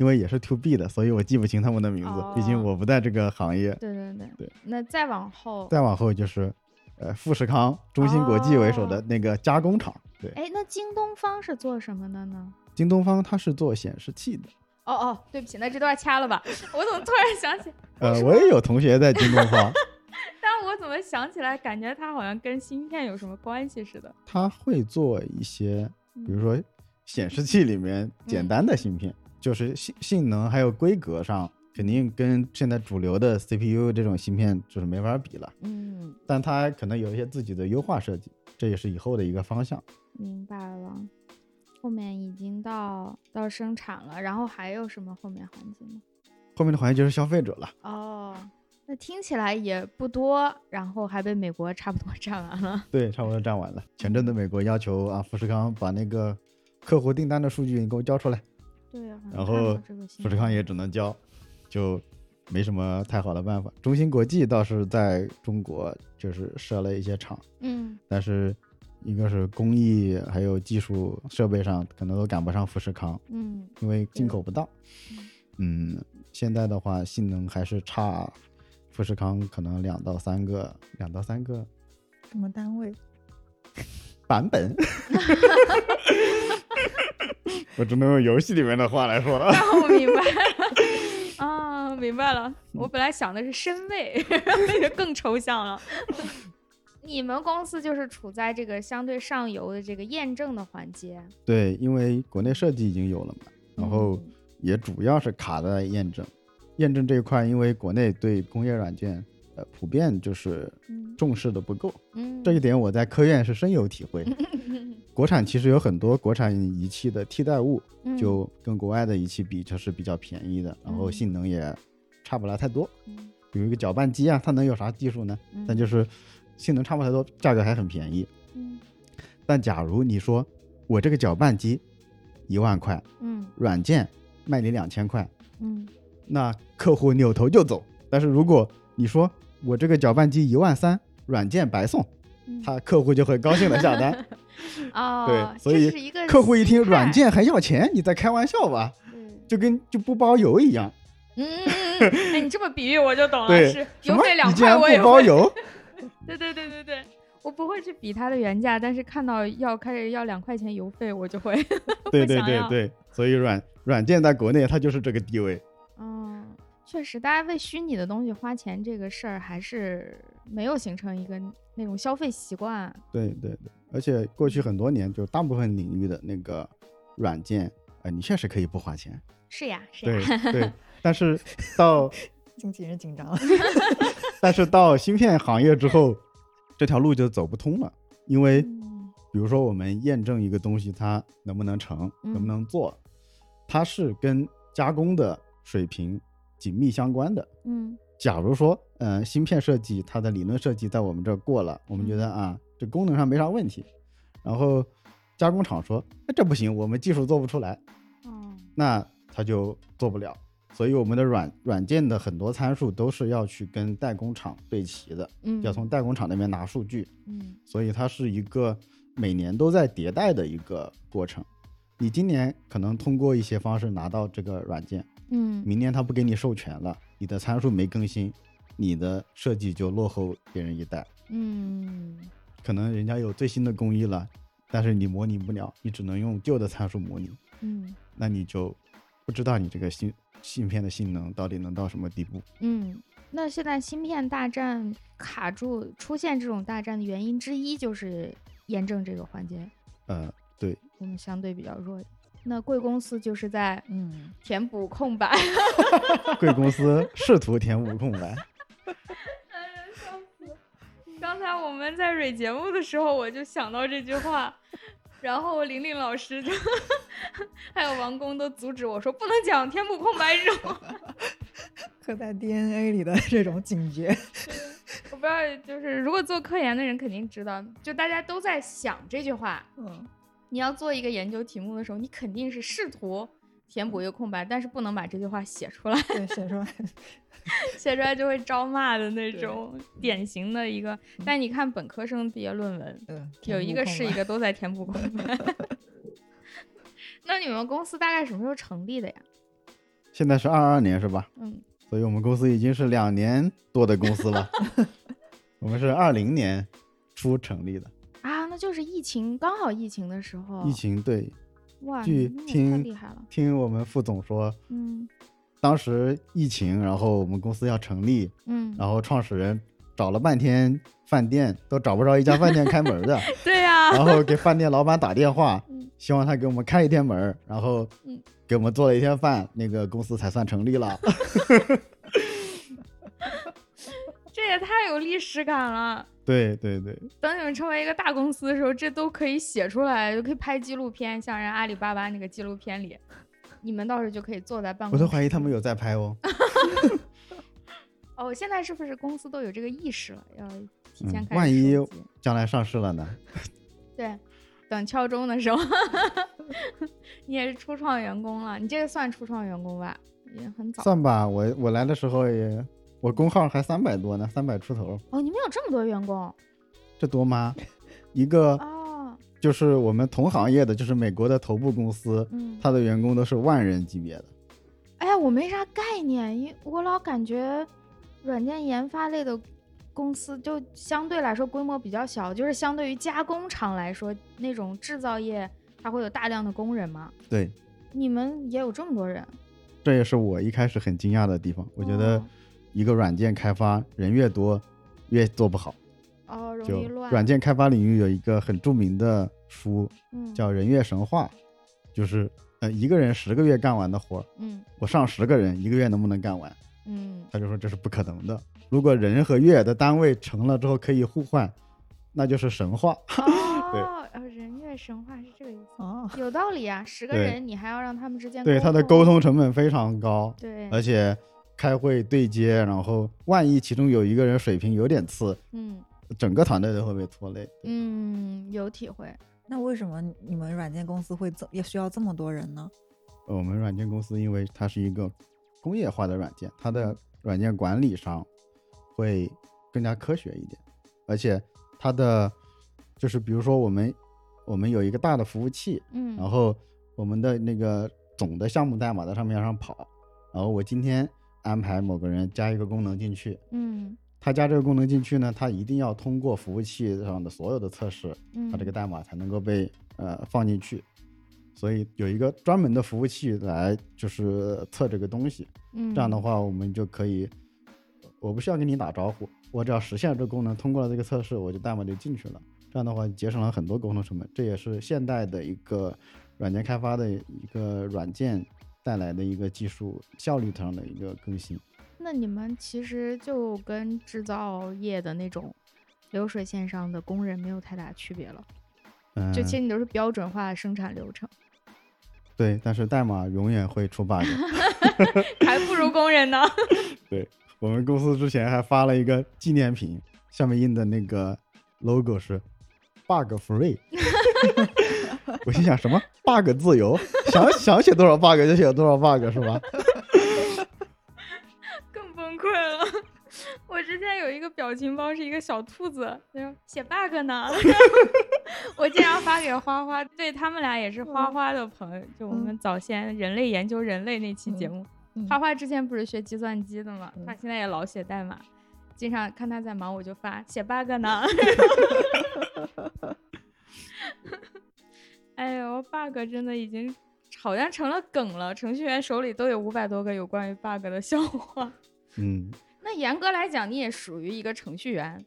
[0.00, 3.70] 因为也是 to B 的，所以我记不清他们的名字，毕竟哦我不在这个行业。
[3.74, 4.52] 对对对对。
[4.64, 6.50] 那再往后，再往后就是，
[6.96, 9.94] 呃，富士康、中芯国际为首的哦那个加工厂。
[10.18, 12.50] 对，哎，那京东方是做什么的呢？
[12.74, 14.48] 京东方它是做显示器的。
[14.84, 16.42] 哦哦，对不起，那这段掐了吧。
[16.46, 17.70] 我怎么突然想起？
[17.98, 19.70] 呃，我也有同学在京东方，
[20.40, 24.14] 但我怎么想起来，感觉它好像跟芯片有什么关系似的？
[24.24, 25.86] 它会做一些，
[26.26, 26.64] 比如嗯说
[27.04, 35.52] 显示器里面简单的芯片，就是性性能还有规格上，肯定跟现在主流的 CPU 这种芯片就是没法比了。
[35.62, 39.82] 嗯，但它可能有一些自己的优化设计，这也是以后的一个方向。
[40.12, 40.94] 明白了。
[41.82, 46.02] 后面已经到到生产了，然后还有什么后面环节吗？
[46.54, 47.70] 后面的环节就是消费者了。
[47.80, 48.36] 哦，
[48.84, 52.84] 那听起来也不多，然后还被美国差不多占完了。
[52.90, 53.82] 对，差不多占完了。
[53.96, 56.36] 前阵子美国要求啊，富士康把那个
[56.84, 58.42] 客户订单的数据你给我交出来，
[58.90, 59.80] 对呀、好像然后
[60.22, 61.14] 富士康也只能交，
[61.68, 62.00] 就
[62.50, 63.72] 没什么太好的办法。
[63.80, 68.54] 中芯国际倒是在中国就是设了一些厂，嗯但是
[69.04, 74.68] 一个是工艺还有技术设备上可能都赶不上富士康，嗯因为进口不到。
[75.58, 78.30] 嗯，现在的话性能还是差
[78.90, 81.64] 富士康可能两到三个，两到三个
[82.30, 82.92] 什么单位？
[84.26, 84.74] 版本。
[87.76, 89.50] 我只能用游戏里面的话来说了。
[89.52, 91.46] 那我明白了。
[91.46, 92.52] 啊，明白了。
[92.72, 94.24] 我本来想的是身位，
[94.68, 95.80] 那个更抽象了。
[97.02, 106.24] 你们公司就是处在这个相对上游的这个验证的环节，对，因为国内设计已经有了嘛，然后嗯也主要是卡在验证。
[106.76, 109.24] 验证这一块，因为国内对工业软件，
[109.56, 111.92] 呃，普遍就是嗯重视的不够。
[112.14, 114.24] 嗯，这一点我在科院是深有体会。
[115.20, 121.76] 国产其实有很多国产仪器的替代物，嗯就跟国外的仪器比，就是比较便宜的，然后嗯性能也
[122.24, 122.88] 差不了太多。
[123.04, 125.38] 嗯比如一个搅拌机啊，它能有啥技术呢？
[125.68, 126.06] 但就是
[126.56, 128.26] 性能差不太多，价格还很便宜。
[128.54, 128.78] 嗯
[129.44, 130.42] 但假如你说
[130.86, 131.78] 我这个搅拌机
[132.46, 134.08] 一万块，嗯软件
[134.46, 135.28] 卖你两千块，
[135.58, 135.86] 嗯
[136.26, 137.84] 那客户扭头就走。
[138.08, 139.30] 但是如果你说
[139.66, 142.02] 我这个搅拌机一万三，软件白送，
[142.46, 144.16] 嗯他客户就会高兴的下单。
[144.94, 148.92] 哦，对所以客户一听软，件还要钱，你在开玩笑吧？
[149.14, 150.90] 嗯就跟就不包邮一样。
[151.36, 154.34] 嗯嗯嗯嗯，哎，你这么比喻我就懂了，对是邮费？
[154.34, 155.52] 两块我也，不包邮？
[156.26, 157.02] 对对对对对，
[157.42, 161.54] 我不会去比它的原价，但是看到要开始要两块钱邮费，我就会，
[162.12, 165.60] 对对对对，所以软软件在国内它就是这个地位。
[165.98, 166.44] 嗯，
[166.86, 171.40] 确实，大家为虚拟的东西花钱这个事儿，还是没有形成一个
[171.74, 172.94] 那种消费习惯。
[173.12, 173.58] 对对对，
[173.92, 176.68] 而且过去很多年，就大部分领域的那个
[177.16, 177.70] 软件
[178.02, 180.72] 呃，你确实可以不花钱，是呀，是对呀， 对。
[181.02, 181.38] 但是
[181.76, 182.10] 到
[182.56, 183.38] 经纪人紧张了。
[184.40, 186.16] 但是到芯片行业之后，
[186.78, 187.92] 这条路就走不通了，
[188.26, 192.96] 因为嗯比如说我们验证一个东西它能不能成，嗯能不能做，
[193.68, 196.20] 它是跟加工的水平
[196.58, 197.46] 紧密相关的。
[197.64, 203.84] 嗯假如说，嗯、芯片设计它的理论设计在我们这儿过了，我们觉得嗯啊，这功能上没啥问题，
[204.42, 204.82] 然后
[205.36, 207.78] 加工厂说，哎，这不行，我们技术做不出来，
[208.24, 210.34] 嗯那他就做不了。
[210.72, 218.74] 所以我们的软软件的很多参数都是要去跟代工厂对齐的，嗯，要从代工厂那边拿数据，嗯所以它是一个
[219.14, 221.44] 每年都在迭代的一个过程。
[221.98, 228.32] 你今年可能通过一些方式拿到这个软件，嗯明年他不给你授权了，你的参数没更新，
[228.76, 231.06] 你的设计就落后别人一代。
[231.28, 232.16] 嗯
[232.64, 234.28] 可能人家有最新的工艺了，
[234.70, 238.74] 但是你模拟不了，你只能用旧的参数模拟，嗯那你就
[239.24, 242.42] 不知道你这个芯芯片的性能到底能到什么地步。
[242.60, 243.02] 嗯。
[243.32, 248.34] 那现在芯片大战卡住，出现这种大战的原因之一就是
[248.66, 249.70] 验证这个环节，
[250.06, 252.02] 呃，对，我们相对比较弱。
[252.42, 255.32] 那贵公司就是在嗯，填补空白。
[256.40, 258.34] 贵公司试图填补空白。
[261.20, 264.52] 刚才我们在蕊节目的时候，我就想到这句话，
[265.20, 266.50] 然后玲玲老师就
[267.74, 270.74] 还有王工都阻止我说不能讲填补空白这种。
[272.02, 274.16] 刻在 DNA 里的这种警觉。
[275.12, 279.62] 我不知道，就是如果做科研的人肯定知道，就大家都在想这句话。
[279.76, 280.06] 嗯，
[280.48, 283.28] 你要做一个研究题目的时候，你肯定是试图
[283.70, 286.66] 填补一个空白，但是不能把这句话写出来，对，写出来。
[287.78, 290.98] 写出来就会招骂的那种典型的一个。
[291.24, 295.24] 但你看本科生毕业论文，嗯，有一个是一个都在填补空白。
[297.24, 299.14] 那你们公司大概什么时候成立的呀？
[300.12, 301.30] 现在是二二年是吧？
[301.36, 304.50] 嗯，所以我们公司已经是两年多的公司了。
[305.60, 306.66] 我们是二零年
[307.14, 307.90] 初成立的，
[308.22, 310.64] 啊，那就是疫情刚好疫情的时候。
[310.66, 311.32] 疫情对，
[311.82, 312.84] 哇，据听。
[313.28, 315.08] 听我们副总说，嗯
[315.60, 319.60] 当时疫情，然后我们公司要成立，嗯，然后创始人
[319.94, 330.98] 找了半天饭店，都找不着一家饭店开门的， 对呀、然后给饭店老板打电话嗯，希望他给我们开一天门，然后嗯给我们做了一天饭，那个公司才算成立了。
[334.40, 336.06] 这也太有历史感了。
[336.24, 342.96] 对对对，等你们成为一个大公司的时候，这都可以写出来，就可以拍纪录片，像人阿里巴巴那个纪录片里，
[343.60, 345.04] 你们到时候就可以坐在办公室。
[345.04, 346.16] 我都怀疑他们有在拍哦。
[348.16, 350.24] 哦，现在是不是公司都有这个意识了？
[350.38, 350.48] 要
[350.94, 351.74] 提前嗯，开始万一
[352.20, 353.06] 将来上市了呢？
[353.96, 354.16] 对，
[354.68, 355.60] 等敲钟的时候，
[357.26, 359.98] 你也是初创员工了，你这个算初创员工吧？
[360.38, 360.82] 也很早。
[360.82, 362.64] 算吧，我我来的时候也，
[363.00, 366.32] 我工号还三百多呢，三百出头，哦，你们有这么多员工
[366.98, 367.54] 这多吗？
[368.12, 374.24] 一个哦，就是我们同行业的，就是美国的头部公司，嗯，它的员工都是万人级别的。
[374.98, 377.66] 哎呀，我没啥概念，因为我老感觉
[378.22, 379.38] 软件研发类的
[379.94, 385.48] 公司就相对来说规模比较小，就是相对于加工厂来说，那种制造业
[385.82, 387.10] 它会有大量的工人嘛。
[387.30, 387.50] 对，
[387.92, 389.26] 你们也有这么多人？
[389.82, 391.66] 这也是我一开始很惊讶的地方。
[391.74, 392.24] 我觉得哦
[392.72, 394.60] 一个软件开发人越多，
[395.08, 395.74] 越做不好。
[396.26, 397.10] 哦，容就易乱。
[397.10, 401.28] 软件开发领域有一个很著名的书嗯叫《人月神话》，
[401.94, 402.30] 就是
[402.60, 406.52] 呃一个人十个月干完的活儿，嗯我上十个人一个月能不能干完？
[406.86, 408.40] 嗯他就说这是不可能的。
[408.68, 411.52] 如果人和月的单位成了之后可以互换，
[412.12, 412.92] 那就是神话。
[413.18, 416.84] 哦， 呃人月神话是这个意思，哦，有道理啊。
[416.86, 421.16] 十个人你还要让他们之间对，他的沟通成本非常高，对，而且
[421.60, 425.78] 开会对接，然后万一其中有一个人水平有点次，嗯
[426.16, 427.46] 整个团队都会被拖累。
[427.64, 429.14] 嗯有体会。
[429.46, 432.66] 那为什么你们软件公司会这也需要这么多人呢？
[433.28, 435.12] 呃我们软件公司因为它是一个
[435.60, 438.26] 工业化的软件，它的软件管理上
[438.96, 439.30] 会
[439.70, 440.58] 更加科学一点，
[441.06, 441.38] 而且
[441.78, 442.32] 它的
[442.96, 443.94] 就是比如说我们
[444.46, 446.56] 我们有一个大的服务器，嗯，然后
[446.96, 447.86] 我们的那个
[448.16, 449.86] 总的项目代码在上面上跑，
[450.32, 451.06] 然后我今天
[451.42, 453.96] 安排某个人加一个功能进去，嗯。
[454.22, 460.84] 他加这个功能进去呢，他一定要通过服务器上的所有的测试，嗯，他这个代码才能够被呃放进去。
[461.54, 465.94] 所以有一个专门的服务器来就是测这个东西，嗯。
[465.94, 467.26] 这样的话我们就可以，
[468.20, 472.38] 我不需要跟你打招呼，我只要实现这个功能，通过了这个测试，我就代码就进去了。
[472.70, 475.96] 这样的话节省了很多沟通成本，这也是现代的一个
[476.36, 478.44] 软件开发的一个软件
[478.82, 481.58] 带来的一个技术效率上的一个更新。
[481.98, 485.54] 那你们其实就跟制造业的那种
[486.12, 488.42] 流水线上的工人没有太大区别了，
[489.14, 491.28] 嗯，就其实你都是标准化的生产流程，
[492.36, 494.24] 对，但是代码永远会出 bug。
[495.44, 496.38] 还不如工人呢。
[497.10, 497.28] 对
[497.58, 500.00] 我们公司之前还发了一个纪念品，
[500.30, 501.38] 上面印的那个
[501.80, 502.40] logo 是
[503.06, 503.76] bug free。
[505.46, 509.60] 我心想什么 bug 自由，想想写多少 bug 就写多少 bug 是吧？
[511.92, 512.84] 更崩溃了。
[513.66, 517.48] 我之前有一个表情包，是一个小兔子，他说写 bug 呢，
[518.76, 524.84] 我经常发给花花，对他们俩也是花花的朋友，就我们早先人类研究人类那期节目，
[525.14, 528.38] 嗯花花之前不是学计算机的嘛，他现在也老写代码，
[528.96, 531.22] 经常看他在忙，我就发写 bug 呢。
[535.40, 536.94] 哎呦，bug 真的已经
[537.38, 541.72] 好像成了梗了，程序员手里都有五百多个有关于 bug 的笑话。
[542.18, 542.50] 嗯，
[542.84, 545.24] 那严格来讲，你也属于一个程序员。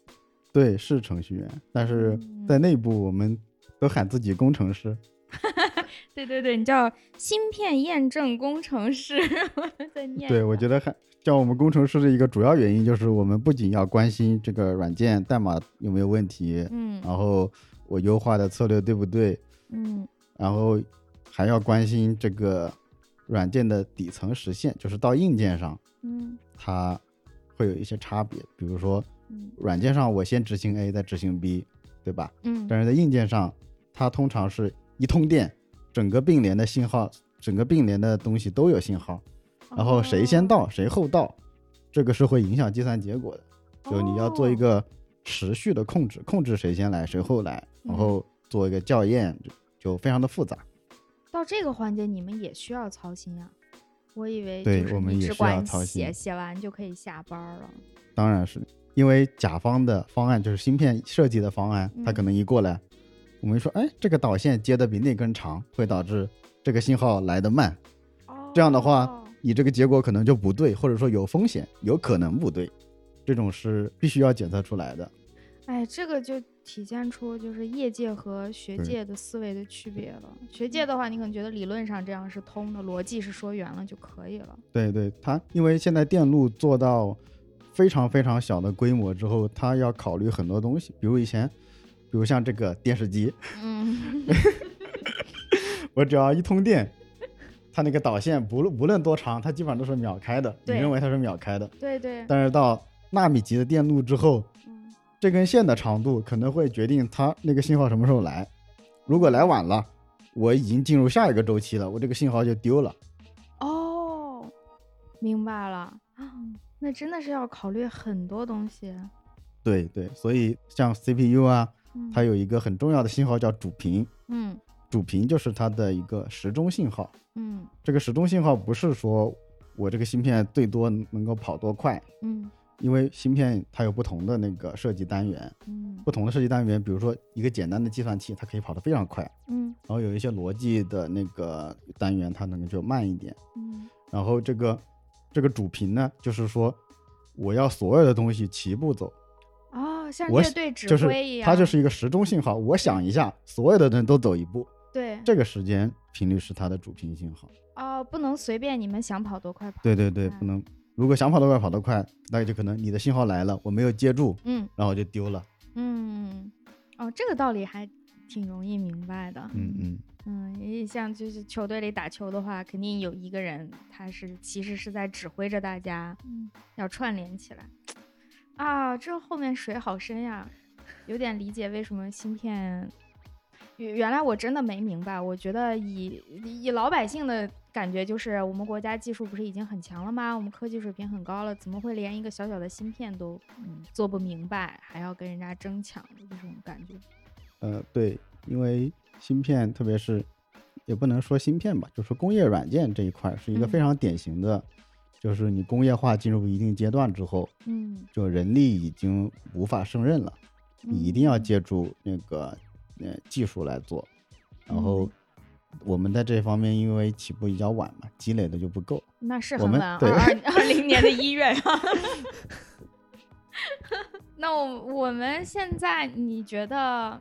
[0.51, 2.15] 对，是程序员，但是
[2.47, 3.35] 在内部我们
[3.79, 4.95] 都喊自己工程师。
[6.13, 9.15] 对对对，你叫芯片验证工程师，
[9.55, 10.29] 我在念。
[10.29, 17.51] 对，我觉得喊叫我们工程师的一个主要原因就是我们不仅要关心这个软件代码有没有问题，嗯然后
[17.87, 19.39] 我优化的策略对不对，
[19.73, 20.07] 嗯。
[20.37, 20.81] 然后
[21.29, 22.71] 还要关心这个
[23.27, 26.37] 软件的底层实现，就是到硬件上嗯。
[26.55, 26.99] 它
[27.57, 29.51] 会有一些差别，比如说嗯。
[29.57, 31.65] 软件上我先执行 A 再执行 B，
[32.03, 32.31] 对吧？
[32.43, 32.67] 嗯。
[32.67, 33.53] 但是在硬件上，
[33.93, 35.53] 它通常是一通电，
[35.91, 37.09] 整个并联的信号，
[37.39, 39.21] 整个并联的东西都有信号，
[39.75, 41.33] 然后谁先到谁后到，
[41.91, 43.43] 这个是会影响计算结果的。
[43.91, 44.85] 就你要做一哦个
[45.25, 47.53] 持续的控制，控制谁先来谁后来，
[47.83, 49.37] 然嗯后做一个校验，
[49.83, 50.57] 就就非常的复杂。
[51.31, 53.49] 到这个环节，你们也需要操心呀、
[54.13, 57.69] 我以为对我们也需要操心写写完就可以下班儿了。
[58.15, 58.61] 当然是
[58.93, 62.79] 因为甲方的方案就是芯片设计的方案，他嗯可能一过来，
[63.41, 66.29] 我们说，哎，这个导线接的比那根长，会导致
[66.63, 67.75] 这个信号来的慢。
[68.53, 72.71] 这样的话哦你这个结果可能就不对，或者说有风险，有可能不对，
[73.25, 75.11] 这种是必须要检测出来的。
[75.65, 80.23] 哎，这个就体现出就是业界和学界的思维的区别了。
[80.51, 84.57] 学界的话，你可能觉得理论上这样是通的，逻辑是说圆了就可以了。
[84.73, 87.15] 对对，它因为现在电路做到
[87.73, 91.47] 非常非常小的规模之后，它要考虑很多东西，比如以前，
[92.11, 94.25] 比如像这个电视机，嗯，
[95.95, 96.91] 我只要一通电，
[97.71, 104.62] 它那个导线不论无论多长，它基本上都是秒开的，你认为它是秒开的，对对，但是到纳米级的电路之后，嗯
[105.23, 108.45] 这根线的长度可能会决定它那个信号什么时候来。
[109.05, 109.85] 如果来晚了，
[110.33, 112.93] 我已经进入下一个周期了，我这个信号就丢了。
[113.61, 114.45] 哦，
[115.21, 115.77] 明白了
[116.15, 116.29] 啊，
[116.77, 118.93] 那真的是要考虑很多东西。
[119.63, 124.59] 对对，所以像 CPU 啊，嗯它有一个很重要的信号叫主频，嗯
[124.89, 127.09] 主频就是它的一个时钟信号。
[127.35, 129.33] 嗯这个时钟信号不是说
[129.77, 132.51] 我这个芯片最多能够跑多快，嗯
[132.83, 143.33] 因为芯片它有不同的那个设计单元，嗯不同的设计单元，比如说一个简单的计算器，它可以跑得非常快，嗯然后有一些逻辑的那个单元，它能够就慢一点。
[143.55, 144.77] 嗯然后这个
[145.31, 146.75] 这个主频呢，就是说
[147.37, 149.13] 我要所有的东西齐步走，
[149.71, 152.53] 哦，像我乐队指就是挥一样，它就是一个时钟信号。
[152.55, 157.49] 我想一下，所有的人都走一步，对这个时间频率是它的主频信号。
[157.77, 159.79] 哦，不能随便你们想跑多快跑。
[159.81, 160.63] 对对对，不嗯能。
[160.95, 165.43] 如果想跑得快跑得快，那就可能你的信号来了，我没有接住，嗯然后我就丢了。
[165.75, 166.51] 嗯，
[166.97, 167.89] 哦，这个道理还
[168.29, 169.41] 挺容易明白的。
[169.53, 177.65] 嗯嗯，嗯，也像就是球队里打球的话，肯定有一个人他是其实是在指挥着大家，嗯要串联起来。
[178.57, 180.47] 啊，这后面水好深呀，
[181.07, 182.87] 有点理解为什么芯片。
[183.77, 190.35] 原原来我真的没明白，我觉得以以老百姓的感觉，就是我们国家技术不是已经很强了吗？
[190.35, 196.93] 我们科技水平很高了，怎么会连一个小小的芯片都嗯做不明白，还要跟人家争抢的这种感觉？
[197.59, 200.23] 呃，对，因为芯片，特别是
[200.85, 203.81] 也不能说芯片吧，就说工业软件这一块是一个非嗯。
[203.81, 204.63] 常典型的，
[205.19, 210.31] 就是你工业化进入一定阶段之后，嗯，就人力已经无法胜任了，
[210.81, 211.43] 你一定要嗯。
[211.43, 212.55] 借助那个
[212.99, 214.07] 呃技术来做，
[214.67, 215.11] 然后嗯
[215.83, 219.03] 我们在这方面因为起步比较晚嘛，积累的就不够。
[219.19, 221.61] 那是我们很晚，对二二二零年的一月呀。
[224.37, 227.19] 那我我们现在你觉得，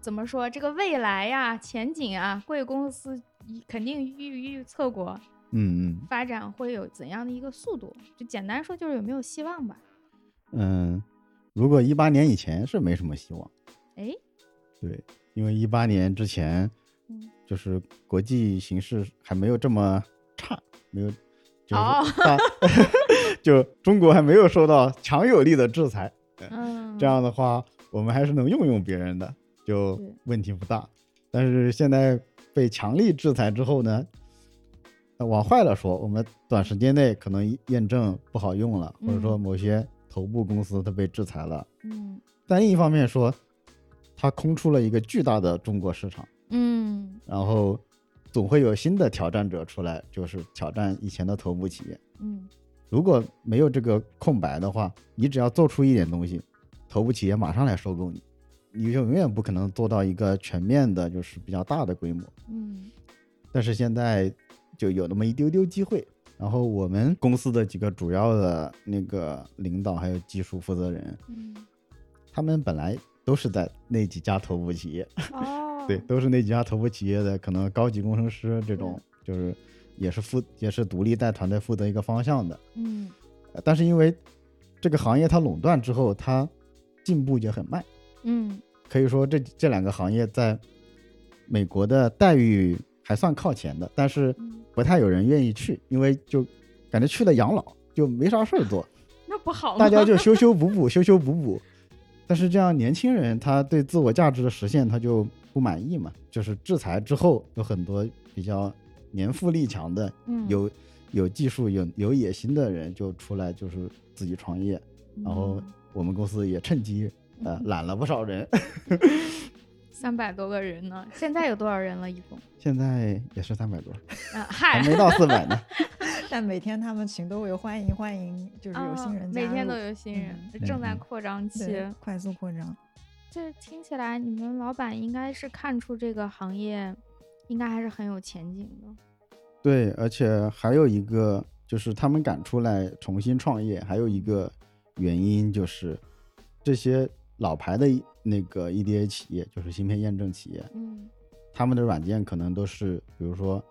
[0.00, 5.18] 怎么说这个未来呀、前景啊，贵公司一肯定预预测过
[5.50, 7.94] 嗯嗯发展会有怎样的一个速度？
[8.16, 9.76] 就简单说就是有没有希望吧？
[10.52, 11.00] 嗯，
[11.52, 13.50] 如果一八年以前是没什么希望，
[13.96, 14.12] 哎，
[14.80, 16.70] 对，因为一八年之前嗯，
[17.48, 20.04] 就是国际形势还没有这么
[20.36, 21.10] 差，没有，
[21.66, 22.04] 就是哦。
[22.18, 22.36] 大，
[23.42, 26.12] 就中国还没有受到强有力的制裁，
[26.50, 29.34] 嗯，这样的话，我们还是能用用别人的，
[29.66, 30.86] 就问题不大。
[31.30, 32.20] 但是现在
[32.52, 34.06] 被强力制裁之后呢，
[35.16, 39.40] 呃往坏了说，我们短时间内可能验证不好用了，或者说嗯。
[39.40, 41.66] 某些头部公司它被制裁了。
[41.84, 42.20] 嗯。
[42.46, 43.34] 但另一方面说，
[44.14, 47.78] 它空出了一个巨大的中国市场，嗯然后
[48.32, 52.00] 总会有新的挑战者出来，就是挑战以前的头部企业。
[52.20, 52.48] 嗯
[52.88, 56.40] 如果没有这个空白的话，你只要做出一点东西，
[56.88, 58.22] 头部企业马上来收购你，
[58.72, 62.22] 你就永远不可能做到一个全面的，就是比较大的规模。
[62.48, 62.90] 嗯
[63.52, 64.32] 但是现在
[64.76, 66.06] 就有那么一丢丢机会。
[66.38, 71.52] 然后我们公司的几个主要的那个领导还有技术负责人，嗯，
[72.32, 79.54] 他们本来都是在那几家头部企业，哦，对，都是那几家头部企业的可能高级工程师这种，就是
[79.96, 82.60] 也是负也是独立带团队负责一个方向的。
[82.74, 83.10] 嗯
[83.54, 84.14] 呃但是因为
[84.80, 86.48] 这个行业它垄断之后，它
[87.02, 87.82] 进步就很慢，
[88.22, 90.56] 嗯可以说这这两个行业在
[91.46, 96.44] 美国的待遇还算靠前的，但是嗯，不太有人愿意去，因为就
[96.90, 97.64] 感觉去了养老
[97.94, 98.86] 就没啥事儿做，
[99.26, 99.78] 那不好吗？
[99.78, 101.60] 大家就 修修补补，修修补补。
[102.26, 108.72] 但是这样年轻人他对自我价值的实现他就不满意嘛，就是制裁之后有很多比较
[109.10, 110.70] 年富力强的嗯有
[111.12, 114.80] 有技术、有有野心的人就出来，就是自己创业，
[115.24, 117.10] 然后我们公司也趁机
[117.44, 118.46] 呃嗯揽了不少人，
[119.90, 122.10] 三百多个人呢，现在有多少人了？
[122.10, 122.38] 一共？
[122.58, 123.92] 现在也是三百多，
[124.34, 125.58] 啊，还，没到四百呢。
[126.30, 131.82] 但每天他们群都会欢迎欢迎，就是有新人，哦每天都有新人，嗯正在嗯扩张期。
[132.00, 132.76] 快速扩张。
[133.30, 136.94] 这听起来，你们老板应该是看出这个行业
[137.48, 138.88] 应该还是很有前景的。
[139.62, 144.50] 对，而且还有一个就是他们敢出来重新创业，还有一个
[144.96, 145.98] 原因就是
[146.62, 147.86] 这些老牌的
[148.22, 151.08] 那个 EDA 企业，就是芯片验证企业，嗯
[151.52, 153.62] 他们的软件可能都是，比如说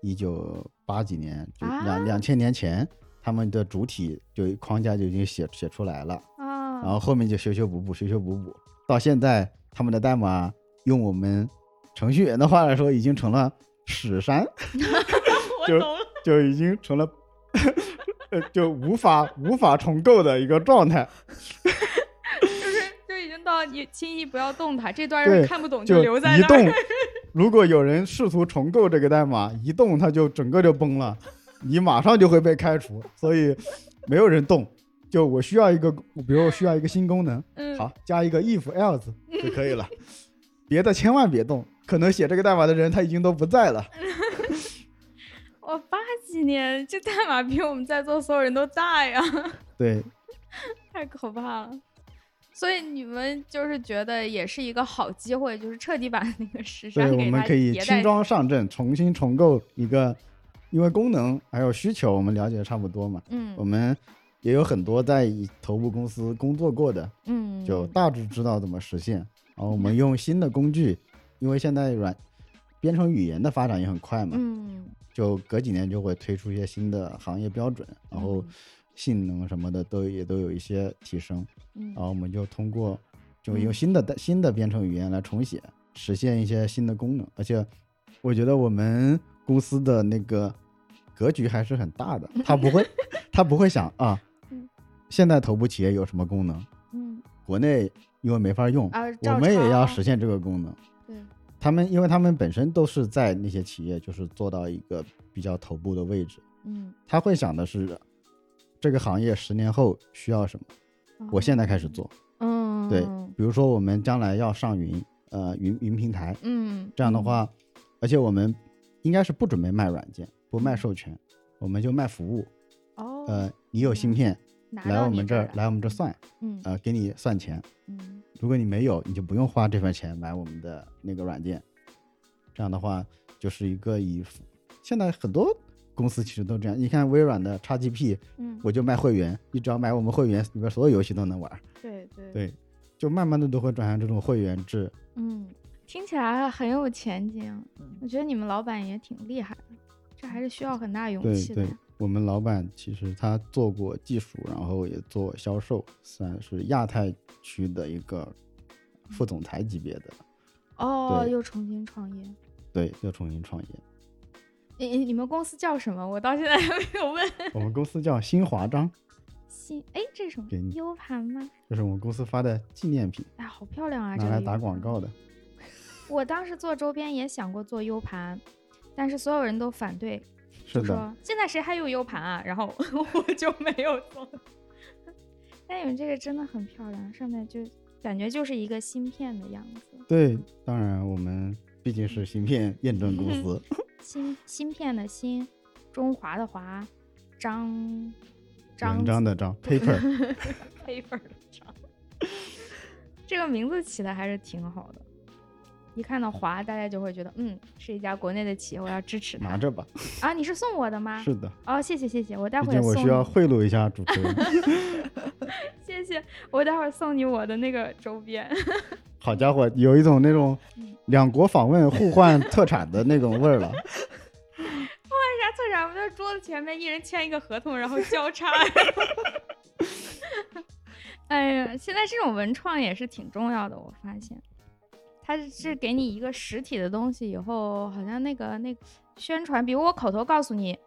[0.00, 2.88] 一九八几年，就啊两两千年前，
[3.22, 8.56] 他们的主体就框架就已经写写出来了，啊，然后后面就修修补补，修修补补，
[8.88, 10.50] 到现在他们的代码
[10.84, 11.48] 用我们
[11.94, 13.52] 程序员的话来说，已经成了
[13.86, 14.44] 屎山，
[15.68, 15.78] 就。
[16.24, 17.08] 就已经成了
[18.30, 21.08] 呃就无法无法重构的一个状态，
[22.42, 26.74] 就是就已经到你轻易不要动它，这段对是看不懂就留在移动那儿。。
[27.32, 31.16] 如果有人试图重构这个代码，一动它就整个就崩了，
[31.62, 33.02] 你马上就会被开除。
[33.16, 33.56] 所以
[34.06, 34.66] 没有人动。
[35.10, 39.06] 就我需要一个，比如我需要一个新功能，嗯，好，加一个 if else
[39.42, 39.88] 就可以了，
[40.68, 41.64] 别的千万别动。
[41.86, 43.82] 可能写这个代码的人他已经都不在了。
[45.60, 49.22] 我八几年这代码比我们在座所有人都大呀，
[49.78, 50.02] 对，
[50.92, 51.70] 太可怕了。
[52.52, 60.14] 所以你们就是觉得也是一个好机会，就是彻底把那个石对，山给它我们可以轻装上阵，重新重构一个，
[60.70, 63.54] 因为功能还有需求我们了解的差不多嘛，嗯。
[63.56, 63.96] 我们
[64.40, 69.16] 也有很多在以头部公司工作过的，嗯，就大致知道怎么实现。
[69.54, 70.96] 然后我们用新的工具，
[71.40, 72.16] 因为现在软
[72.80, 78.44] 编程语言的发展也很快嘛，嗯，就隔几年就会推出一些新的行业标准，然后嗯
[78.94, 81.44] 性能什么的都也都有一些提升。
[81.74, 82.98] 嗯然后我们就通过
[83.42, 85.62] 就用嗯新的、新的编程语言来重写，
[85.94, 87.26] 实现一些新的功能。
[87.34, 87.64] 而且
[88.20, 90.52] 我觉得我们公司的那个
[91.14, 92.86] 格局还是很大的，他不会
[93.32, 94.27] 他不会想啊嗯，
[95.08, 97.22] 现在头部企业有什么功能，嗯。
[97.44, 97.90] 国内
[98.20, 100.70] 因为没法用，啊，我们也要实现这个功能。
[101.06, 101.16] 对，
[101.58, 105.02] 他们因为他们本身都是在那些企业就是做到一个
[105.32, 107.98] 比较头部的位置，嗯，他会想的是
[108.78, 112.10] 这个行业十年后需要什么，我现在开始做。
[112.40, 113.00] 嗯，对，
[113.34, 117.48] 比如说我们将来要上云，呃，云云平台，嗯，这样的话，
[117.98, 118.54] 而且我们
[119.02, 121.18] 应该是不准备卖软件，不卖授权，
[121.58, 122.46] 我们就卖服务。
[122.96, 124.38] 哦，呃，你有芯片
[124.70, 127.62] 拿来我们这儿儿，来我们这儿算，嗯呃，给你算钱。
[127.86, 131.60] 嗯如果你没有，你就不用花这份钱买我们的那个软件。
[132.54, 133.04] 这样的话，
[133.38, 134.24] 就是一个以
[134.82, 135.48] 现在很多
[135.94, 136.78] 公司其实都这样。
[136.78, 141.50] 你看微软的 XGP，嗯，我就卖会员，你只要买我们会员，里边所有游戏都能玩。
[141.82, 142.54] 对对对，
[142.96, 144.88] 就慢慢的都会转向这种会员制。
[145.16, 145.48] 嗯，
[145.84, 147.52] 听起来很有前景。
[147.80, 149.74] 嗯我觉得你们老板也挺厉害的，
[150.14, 158.32] 这还是需要很大勇对对气的呀。，我们老板其实他做过技术，然后也做销售，算是亚太区的一个
[159.10, 160.04] 副总裁级别的。
[160.76, 162.24] 哦，又重新创业。
[162.72, 163.68] 对，又重新创业。
[164.76, 166.08] 你你你们公司叫什么？
[166.08, 167.32] 我到现在还没有问。
[167.52, 168.88] 我们公司叫新华章，
[169.48, 171.50] 新哎，这是什么给你？U 盘吗？
[171.68, 174.16] 这是我们公司发的纪念品，哎，好漂亮啊！
[174.16, 175.10] 这拿来打广告的。
[176.08, 178.40] 我当时做周边也想过做 U 盘，
[178.94, 180.22] 但是所有人都反对，
[180.68, 182.42] 是的，现在谁还有 U 盘啊？
[182.44, 182.72] 然后
[183.14, 184.28] 我就没有做。
[185.66, 187.60] 但你们这个真的很漂亮，上面就
[188.02, 193.62] 感觉就是一个芯片的样子，对，当然我们毕竟是芯片验证公司，
[194.00, 195.46] 芯芯片的芯，
[195.92, 196.86] 中华的华，
[197.38, 198.12] 张
[198.76, 200.34] 张文章的章，paper。
[200.86, 201.74] paper 的章，
[203.26, 205.02] 这个名字起的还是挺好的。
[205.98, 209.48] 一看到华，大家就会觉得，嗯，是一家国内的企业，我要支持它。
[209.48, 209.84] 拿着吧，
[210.20, 211.20] 啊，你是送我的吗？
[211.24, 214.34] 是的，哦，谢谢谢谢，我待会儿送竟我需要贿赂一下主持人。
[215.84, 216.22] 谢谢，
[216.52, 218.48] 我待会儿送你我的那个周边。
[219.18, 223.68] 好家伙，有一种那种嗯两国访问互换特产的那种味儿了。
[223.74, 225.82] 换啥特产？
[225.82, 228.46] 我们在桌子前面一人签一个合同，然后交叉。
[231.26, 234.40] 哎呀，现在这种文创也是挺重要的，我发现，
[235.28, 238.80] 它是给你一个实体的东西，以后好像那个那个
[239.16, 240.78] 宣传，比如我口头告诉你，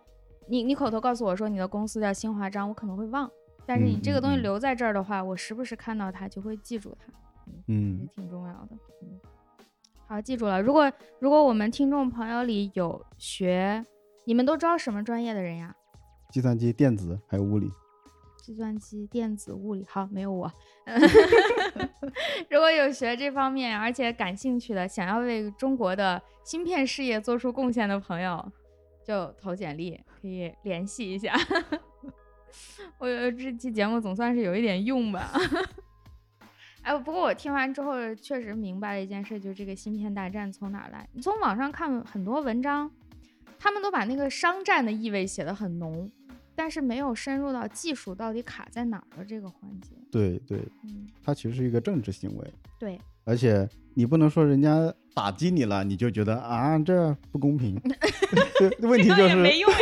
[0.47, 3.29] 你你口头告诉我说你的公司叫新华章，我可能会忘，
[3.67, 7.13] 但是你这个东西留在这儿的话，我时不时看到它就会记住它。
[7.67, 8.69] 嗯也嗯，挺重要的。
[9.03, 9.19] 嗯，
[10.07, 10.59] 好，记住了。
[10.59, 13.85] 如果如果我们听众朋友里有学，
[14.25, 15.75] 你们都招什么专业的人呀？
[16.31, 17.69] 计算机、电子还有物理，
[18.41, 20.51] 计算机、电子、物理，好，没有我。
[22.49, 28.51] 如果有学这方面而且感兴趣的，想要为中国的芯片事业做出贡献的朋友，
[29.05, 31.33] 就投简历，可以联系一下。
[32.97, 35.31] 我觉得这期节目总算是有一点用吧。
[36.81, 41.07] 哎，不过我听完之后确实明白了一件事，就是这个芯片大战从哪来？
[41.13, 42.91] 你从网上看很多文章，
[43.59, 46.11] 他们都把那个商战的意味写得很浓，
[46.62, 49.89] 但是没有深入到技术到底卡在哪儿的这个环节。
[50.12, 57.82] 对对，嗯，它其实是一个政治行为，对，而且你不能说人家打击你了，你就觉得啊这不公平。
[58.59, 59.78] 对，问题就是没是用呀。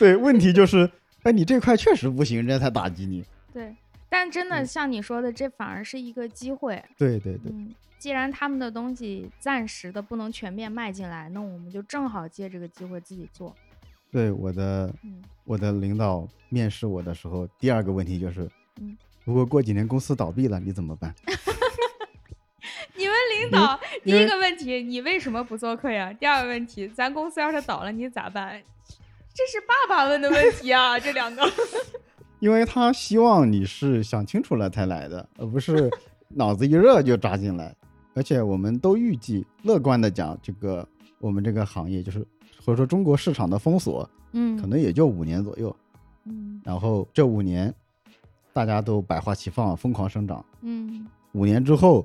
[0.00, 0.90] 对，问题就是，
[1.22, 3.24] 哎，你这块确实不行，人家才打击你。
[3.52, 3.72] 对，
[4.08, 6.82] 但真的嗯像你说的，这反而是一个机会。
[6.98, 13.54] 对对对，嗯，既然他们的东西暂时的不能全面卖进来，那我们就正好借这个机会自己做。
[14.10, 18.48] 对我的嗯我的领导面试我的时候，第二个问题就是，
[18.80, 21.14] 嗯，如果过几年公司倒闭了，你怎么办？
[22.96, 26.12] 你们领导第一个问题，你为什么不做客呀？
[26.14, 28.60] 第二个问题，咱公司要是倒了，你咋办？
[29.34, 31.42] 这是爸爸问的问题啊，这两个。
[32.40, 35.90] 因为他希望你是想清楚了才来的，而不是
[36.28, 37.74] 脑子一热就扎进来。
[38.14, 40.86] 而且我们都预计，乐观的讲，这个
[41.18, 42.26] 我们这个行业就是
[42.66, 45.74] 或者说中国市场的封锁，嗯可能也就五年左右。
[46.24, 47.72] 嗯然后这五年，
[48.52, 50.44] 大家都百花齐放，疯狂生长。
[50.62, 52.04] 嗯五年之后，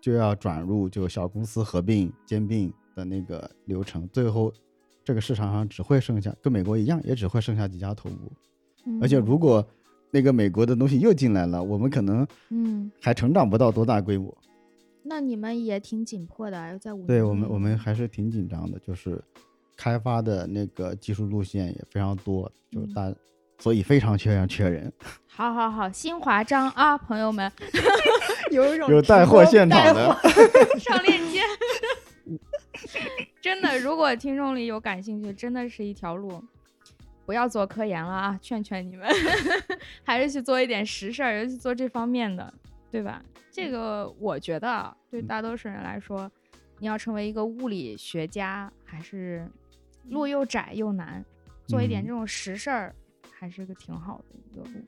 [0.00, 4.50] 就要转入就小公司合并兼并的那个流程，最后
[5.04, 8.32] 这个市场上只会剩下跟美国一样，也只会剩下几家头部。
[8.86, 9.62] 嗯，而且如果
[10.10, 14.34] 那个美国的东西又进来了，我们可能嗯，还成长不到多大规模。
[15.02, 19.22] 那你们也挺紧迫的，要在五对我们，我们还是挺紧张的，就是
[19.76, 23.14] 开发的那个技术路线也非常多，就是嗯大，
[23.58, 24.92] 所以非常缺人缺人。
[25.28, 27.50] 好好好，新华章啊，朋友们
[28.52, 30.14] 有一种有带货现场的
[30.78, 31.40] 上链接。
[33.40, 36.42] 真的，如果听众里有感兴趣，真的是一条路。
[37.24, 39.08] 不要做科研了啊，劝劝你们，
[40.02, 42.52] 还是去做一点实事儿，尤其做这方面的，
[42.90, 43.22] 对吧？
[43.50, 46.30] 这个我觉得啊，对大多数人来说，
[46.80, 49.48] 你要成为一个物理学家，还是
[50.08, 51.24] 路又窄又难，
[51.66, 52.94] 做一点嗯这种实事儿，
[53.30, 54.84] 还是个挺好的一个路。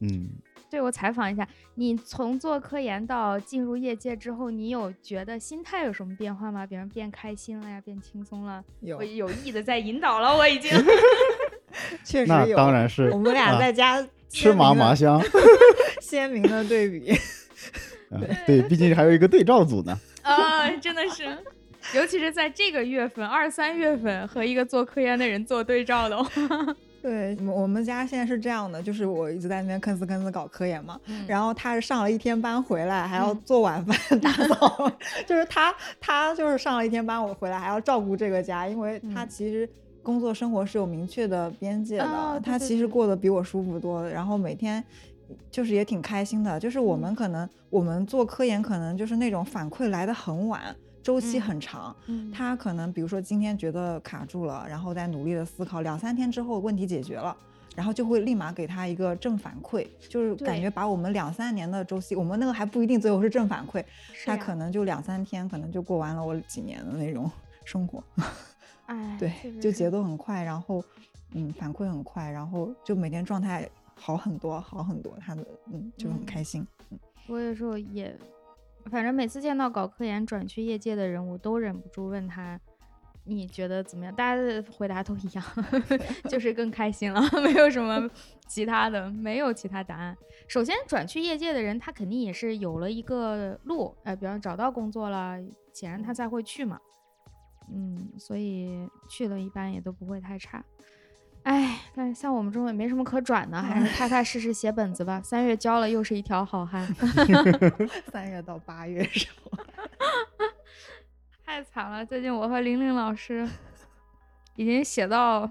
[0.00, 0.28] 嗯，
[0.68, 1.46] 对我采访一下，
[1.76, 6.66] 你从做科研到进入业界之后，你有觉得心态有什么变化吗？
[6.66, 8.64] 比如变开心了呀，变轻松了？
[8.80, 10.70] 有我有意的在引导了，我已经。
[12.04, 12.56] 确实有。
[12.56, 15.20] 当然是我们俩啊在家吃麻麻香。
[16.02, 17.12] 鲜明的对比。
[18.10, 19.98] 嗯对，毕竟还有一个对照组呢。
[20.22, 21.24] 啊，真的是，
[21.94, 26.30] 尤其是在这个月份，二三月份和一个做科研的人做对照的话，
[27.02, 34.90] 对，我我们家现在是这样的，就是我一直在那边吭哧吭哧搞科研嘛，嗯然后他是上了一天班回来，还要嗯做晚饭、打扫，
[35.26, 39.28] 就是他他就是上了一天班，我回来还要照顾这个家，因为他嗯。
[39.28, 39.68] 其实
[40.02, 44.82] 工作生活是有明确的边界的，他其实过得比我舒服多了，然后每天。
[45.50, 47.00] 就是也挺开心的，就是我嗯。
[47.00, 50.60] 们可能、我们做科研可能就是那种反馈来的很晚，
[51.02, 52.30] 周期嗯很长，嗯。
[52.32, 57.36] 他可能比如说今天觉得卡住了，然后再努力的思考，两三天之后问题解决了，
[57.74, 63.84] 然后就会立马给他一个正反馈，就是感觉把我们两三年的周期，我们那个还不一定最后是正反馈，
[64.24, 67.30] 他可能就两三天，可能就过完了我几年的那种
[67.64, 68.02] 生活，
[68.86, 70.84] 哎，对，就节奏很快，然后
[71.34, 76.98] 嗯反馈很快，然后就每天状态好很多，好很多，他的嗯就很嗯开心，嗯
[77.28, 78.14] 我有时候也，
[78.90, 82.58] 反正每次见到搞科研转去业界的人，我都忍不住问他，
[83.24, 84.14] 你觉得怎么样？
[84.14, 85.44] 大家的回答都一样，
[86.28, 88.10] 就是更开心了， 没有什么
[88.48, 90.16] 其他的，没有其他答案。
[90.48, 95.38] 首先，转去业界的人，他肯定也是有了一个路，呃，比方找到工作了，
[95.72, 96.78] 显然他才会去嘛。
[97.72, 100.62] 嗯，所以去了一般也都不会太差。
[101.42, 105.20] 哎，但是像我们这种也没什么可转的，还是踏踏实实写本子吧。
[105.22, 106.86] 三月交了，又是一条好汉。
[108.12, 109.50] 三月到八月时候，
[111.44, 112.06] 太惨了！
[112.06, 113.48] 最近我和玲玲老师
[114.56, 115.50] 已经写到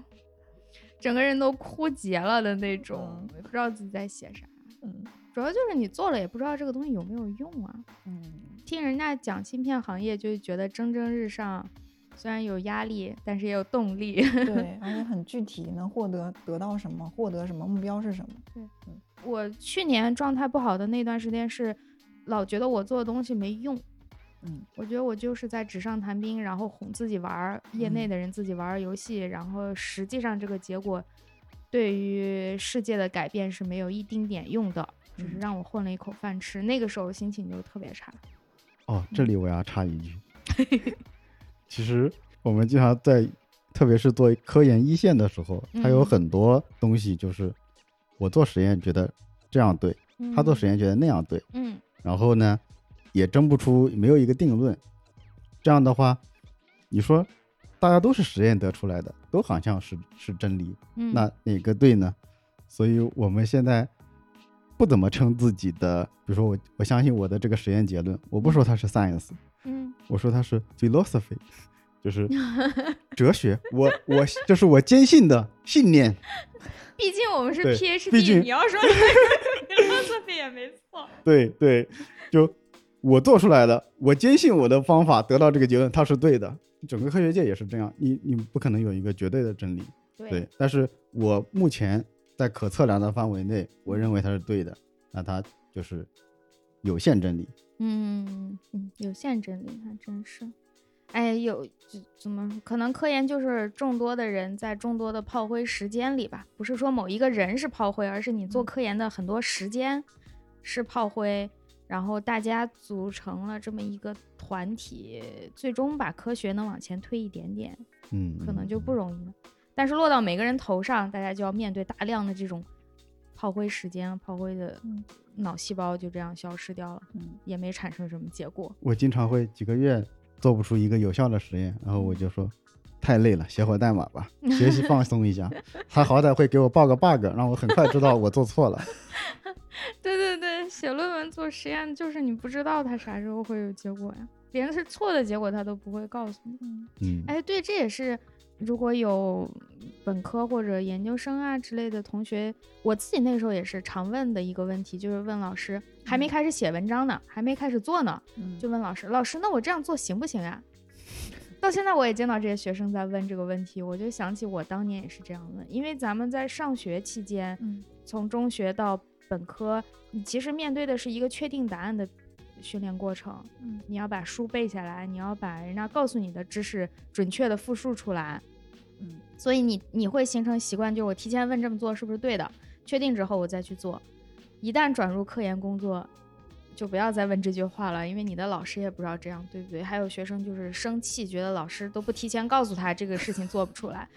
[0.98, 4.46] 整个人都枯竭了的那种嗯，也不知道自己在写啥。
[4.82, 7.74] 嗯主要就是你做了也不知道这个东西有没有用啊。
[8.04, 8.22] 嗯
[8.66, 11.68] 听人家讲芯片行业，就觉得蒸蒸日上，
[12.14, 14.22] 虽然有压力，但是也有动力。
[14.46, 18.34] 对，而且很具体，能获得得到什么，获得什么，目标是什么。
[18.54, 18.62] 对
[19.24, 21.74] 我去年状态不好的那段时间是，
[22.24, 23.78] 老觉得我做的东西没用。
[24.44, 31.00] 嗯我觉得我就是在纸上谈兵，然后哄自己玩儿，业内嗯的人自己玩儿游戏，然后实际上这个结果
[31.70, 36.60] 对于世界的改变是没有一丁点用的，只是嗯让我混了一口饭吃。
[36.62, 38.12] 那个时候心情就特别差。
[38.86, 40.18] 哦，这里我要插一句，
[41.72, 42.12] 其实
[42.42, 43.26] 我们经常在，
[43.72, 47.50] 特别是做科研一线的时候，它有嗯很多东西就是
[48.18, 49.10] 我做实验觉得
[49.50, 49.96] 这样对，
[50.36, 52.60] 他做实验觉得那样对，嗯，然后呢
[53.12, 54.76] 也争不出没有一个定论。
[55.62, 56.18] 这样的话，
[56.90, 57.26] 你说
[57.80, 62.14] 大家都是实验得出来的，都好像是是真理，嗯，那哪个对呢？
[62.68, 63.88] 所以我们现在
[64.76, 69.30] 不怎么称自己的，比如说我我相信我的这个实验结论，我不说它是 science，
[69.64, 71.36] 嗯我说它是 philosophy，
[72.02, 72.28] 就是
[73.16, 73.58] 哲学。
[73.72, 76.16] 我我就是我坚信的信念。
[76.96, 81.08] 毕竟我们是 PhD，毕竟你要说 philosophy 也没错。
[81.24, 81.88] 对对，
[82.30, 82.52] 就
[83.00, 86.56] 我做出来的，我坚信我的方法得到这个结论，它是对的。
[86.86, 89.82] 整个科学界也是这样，你你不可能有一个绝对的真理。
[90.16, 92.04] 对，但是我目前
[92.36, 94.76] 在可测量的范围内，我认为它是对的，
[95.10, 95.42] 那它
[95.74, 96.06] 就是
[96.82, 97.48] 有限真理。
[97.84, 100.48] 嗯嗯，有限真理还真是。
[101.10, 102.92] 哎，有怎怎么可能？
[102.92, 110.02] 科研就是众多的人在众多的炮灰时间里吧，不是说某一个人是炮灰，而是你做嗯科研的很多时间
[110.62, 111.50] 是炮灰，
[111.86, 115.22] 然后大家组成了这么一个团体，
[115.54, 117.76] 最终把科学能往前推一点点，
[118.10, 119.32] 嗯，可能就不容易了。
[119.74, 122.64] 但是落到每个人头上，大家就要面对大量的这种
[123.34, 125.02] 炮灰时间、炮灰的嗯
[125.36, 128.74] 脑细胞就这样消失掉了，嗯也没产生什么结果。
[128.80, 130.04] 我经常会几个月
[130.38, 132.50] 做不出一个有效的实验，然后我就说
[133.00, 135.50] 太累了，写会代码吧， 学习放松一下。
[135.88, 138.80] 他好歹会给我报个 bug，让我很快知道我做错了。
[140.00, 146.56] 对对对，写论文做实验就是你不知道它啥时候会有结果呀，别人是错的结果他都不会告诉你。
[147.00, 148.16] 嗯，哎，对，这也是
[148.58, 149.50] 如果有
[150.04, 158.58] 本科或者研究生啊之类的同学，我自己那时候也是常问的一个问题，就是问老师，还没开始写文章呢，还没开始做呢，嗯。
[158.58, 160.62] 就问老师，老师，那我这样做行不行啊？
[161.60, 167.82] 到现在我也见到这些学生在问这个问题，我就想起我当年也是这样问，因为咱们在上学期间，嗯。
[168.04, 172.06] 从中学到本科，你其实面对的是一个确定答案的
[172.62, 173.44] 训练过程。
[173.60, 178.40] 嗯你要把书背下来，你要把人家告诉你的知识准确的复述出来。
[179.00, 182.48] 嗯所以你你会形成习惯，就是我提前问这么做是不是对的，
[182.86, 184.00] 确定之后我再去做。
[184.60, 186.08] 一旦转入科研工作，
[186.76, 189.82] 就不要再问这句话了，因为你的老师也不知道这样对不对。
[189.82, 194.08] 还有学生就是生气，觉得老师都不提前告诉他这个事情做不出来，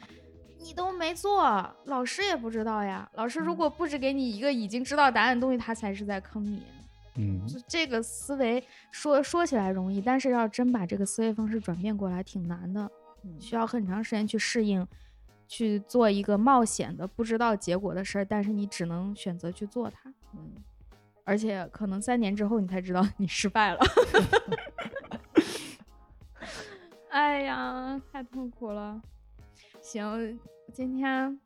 [0.59, 1.43] 你都没做，
[1.85, 3.09] 老师也不知道呀。
[3.15, 6.61] 老师如嗯果布置给你一个已经知道答案的东西，他才是在坑你。
[7.17, 12.91] 嗯，就这个思维说说起来容易，但是要真把这个思维方式转变过来挺难的，
[13.23, 14.85] 嗯需要很长时间去适应
[15.47, 20.51] 去做一个冒险的、不知道结果的事儿，但是你只能选择去做它，嗯，
[21.23, 23.79] 而且可能三年之后你才知道你失败了。
[27.09, 29.01] 哎呀，太痛苦了。
[29.81, 30.37] 行，
[30.73, 31.39] 今天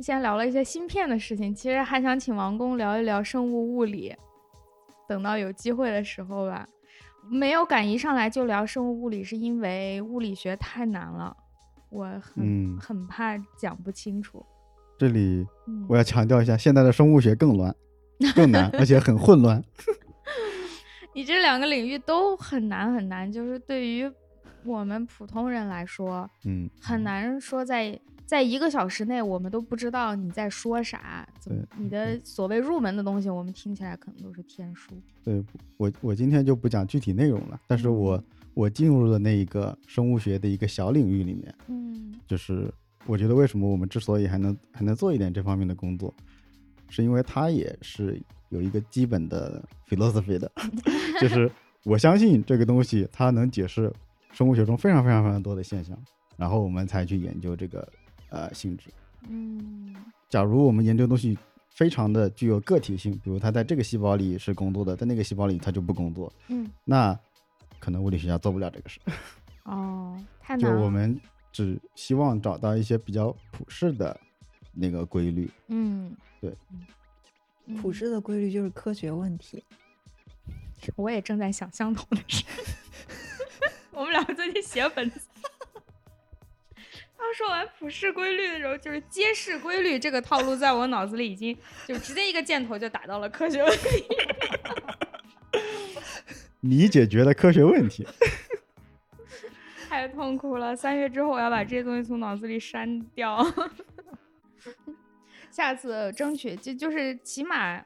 [0.00, 4.14] 先聊了一些芯片的事情，其实还想请王工聊一聊生物物理。
[5.08, 6.66] 等到有机会的时候吧，
[7.30, 11.36] 没有敢一上来就聊生物物理，是因为物理学太难了，
[11.90, 14.44] 我很、嗯很怕讲不清楚。
[14.98, 17.74] 这里嗯我要强调一下，现在的生物学更乱、
[18.34, 19.62] 更难，而且很混乱。
[21.14, 24.10] 你这两个领域都很难很难，就是对于
[24.64, 31.26] 我们普通人来说，嗯，很难说在在一个小时内，我们都不知道你在说啥。
[31.38, 34.92] 怎么对你的所谓入门的东西，我们听起来可能都是天书。
[35.22, 35.44] 对
[35.76, 38.22] 我我今天就不讲具体内容了，但是我
[38.54, 42.72] 我进入了那一个生物学的一个小领域里面，嗯就是
[43.06, 46.12] 我觉得为什么我们之所以还能还能做一点这方面的工作，
[46.88, 50.50] 是因为它也是有一个基本的 philosophy 的，
[51.20, 51.50] 就是
[51.84, 53.92] 我相信这个东西它能解释
[54.32, 55.98] 生物学中非常非常非常多的现象，
[56.36, 57.86] 然后我们才去研究这个
[58.34, 58.90] 呃性质。
[59.28, 59.94] 嗯
[60.28, 61.38] 假如我们研究东西
[61.70, 67.18] 非常的具有个体性，比如它在这个细胞里是工作的，在那个细胞里它就不工作，嗯那
[67.78, 69.00] 可能物理学家做不了这个事。
[69.64, 70.82] 哦，太难了。
[70.82, 71.18] 我们
[71.52, 74.18] 只希望找到一些比较普世的
[74.72, 75.50] 那个规律。
[75.68, 76.52] 嗯对
[77.66, 79.62] 嗯普世的规律就是科学问题。
[80.96, 82.44] 我也正在想相同的事。
[83.92, 85.20] 我们两个最近写本子。
[87.24, 91.56] 当说完普世规律的时候，就是揭示规律这个套路，在我脑子里已经
[91.86, 94.04] 就直接一个箭头就打到了科学问题。
[96.60, 98.06] 你解决了科学问题，
[99.88, 100.76] 太痛苦了！
[100.76, 103.42] 三月之后我要把这些东西从脑子里删掉。
[105.50, 107.82] 下次争取就就是起码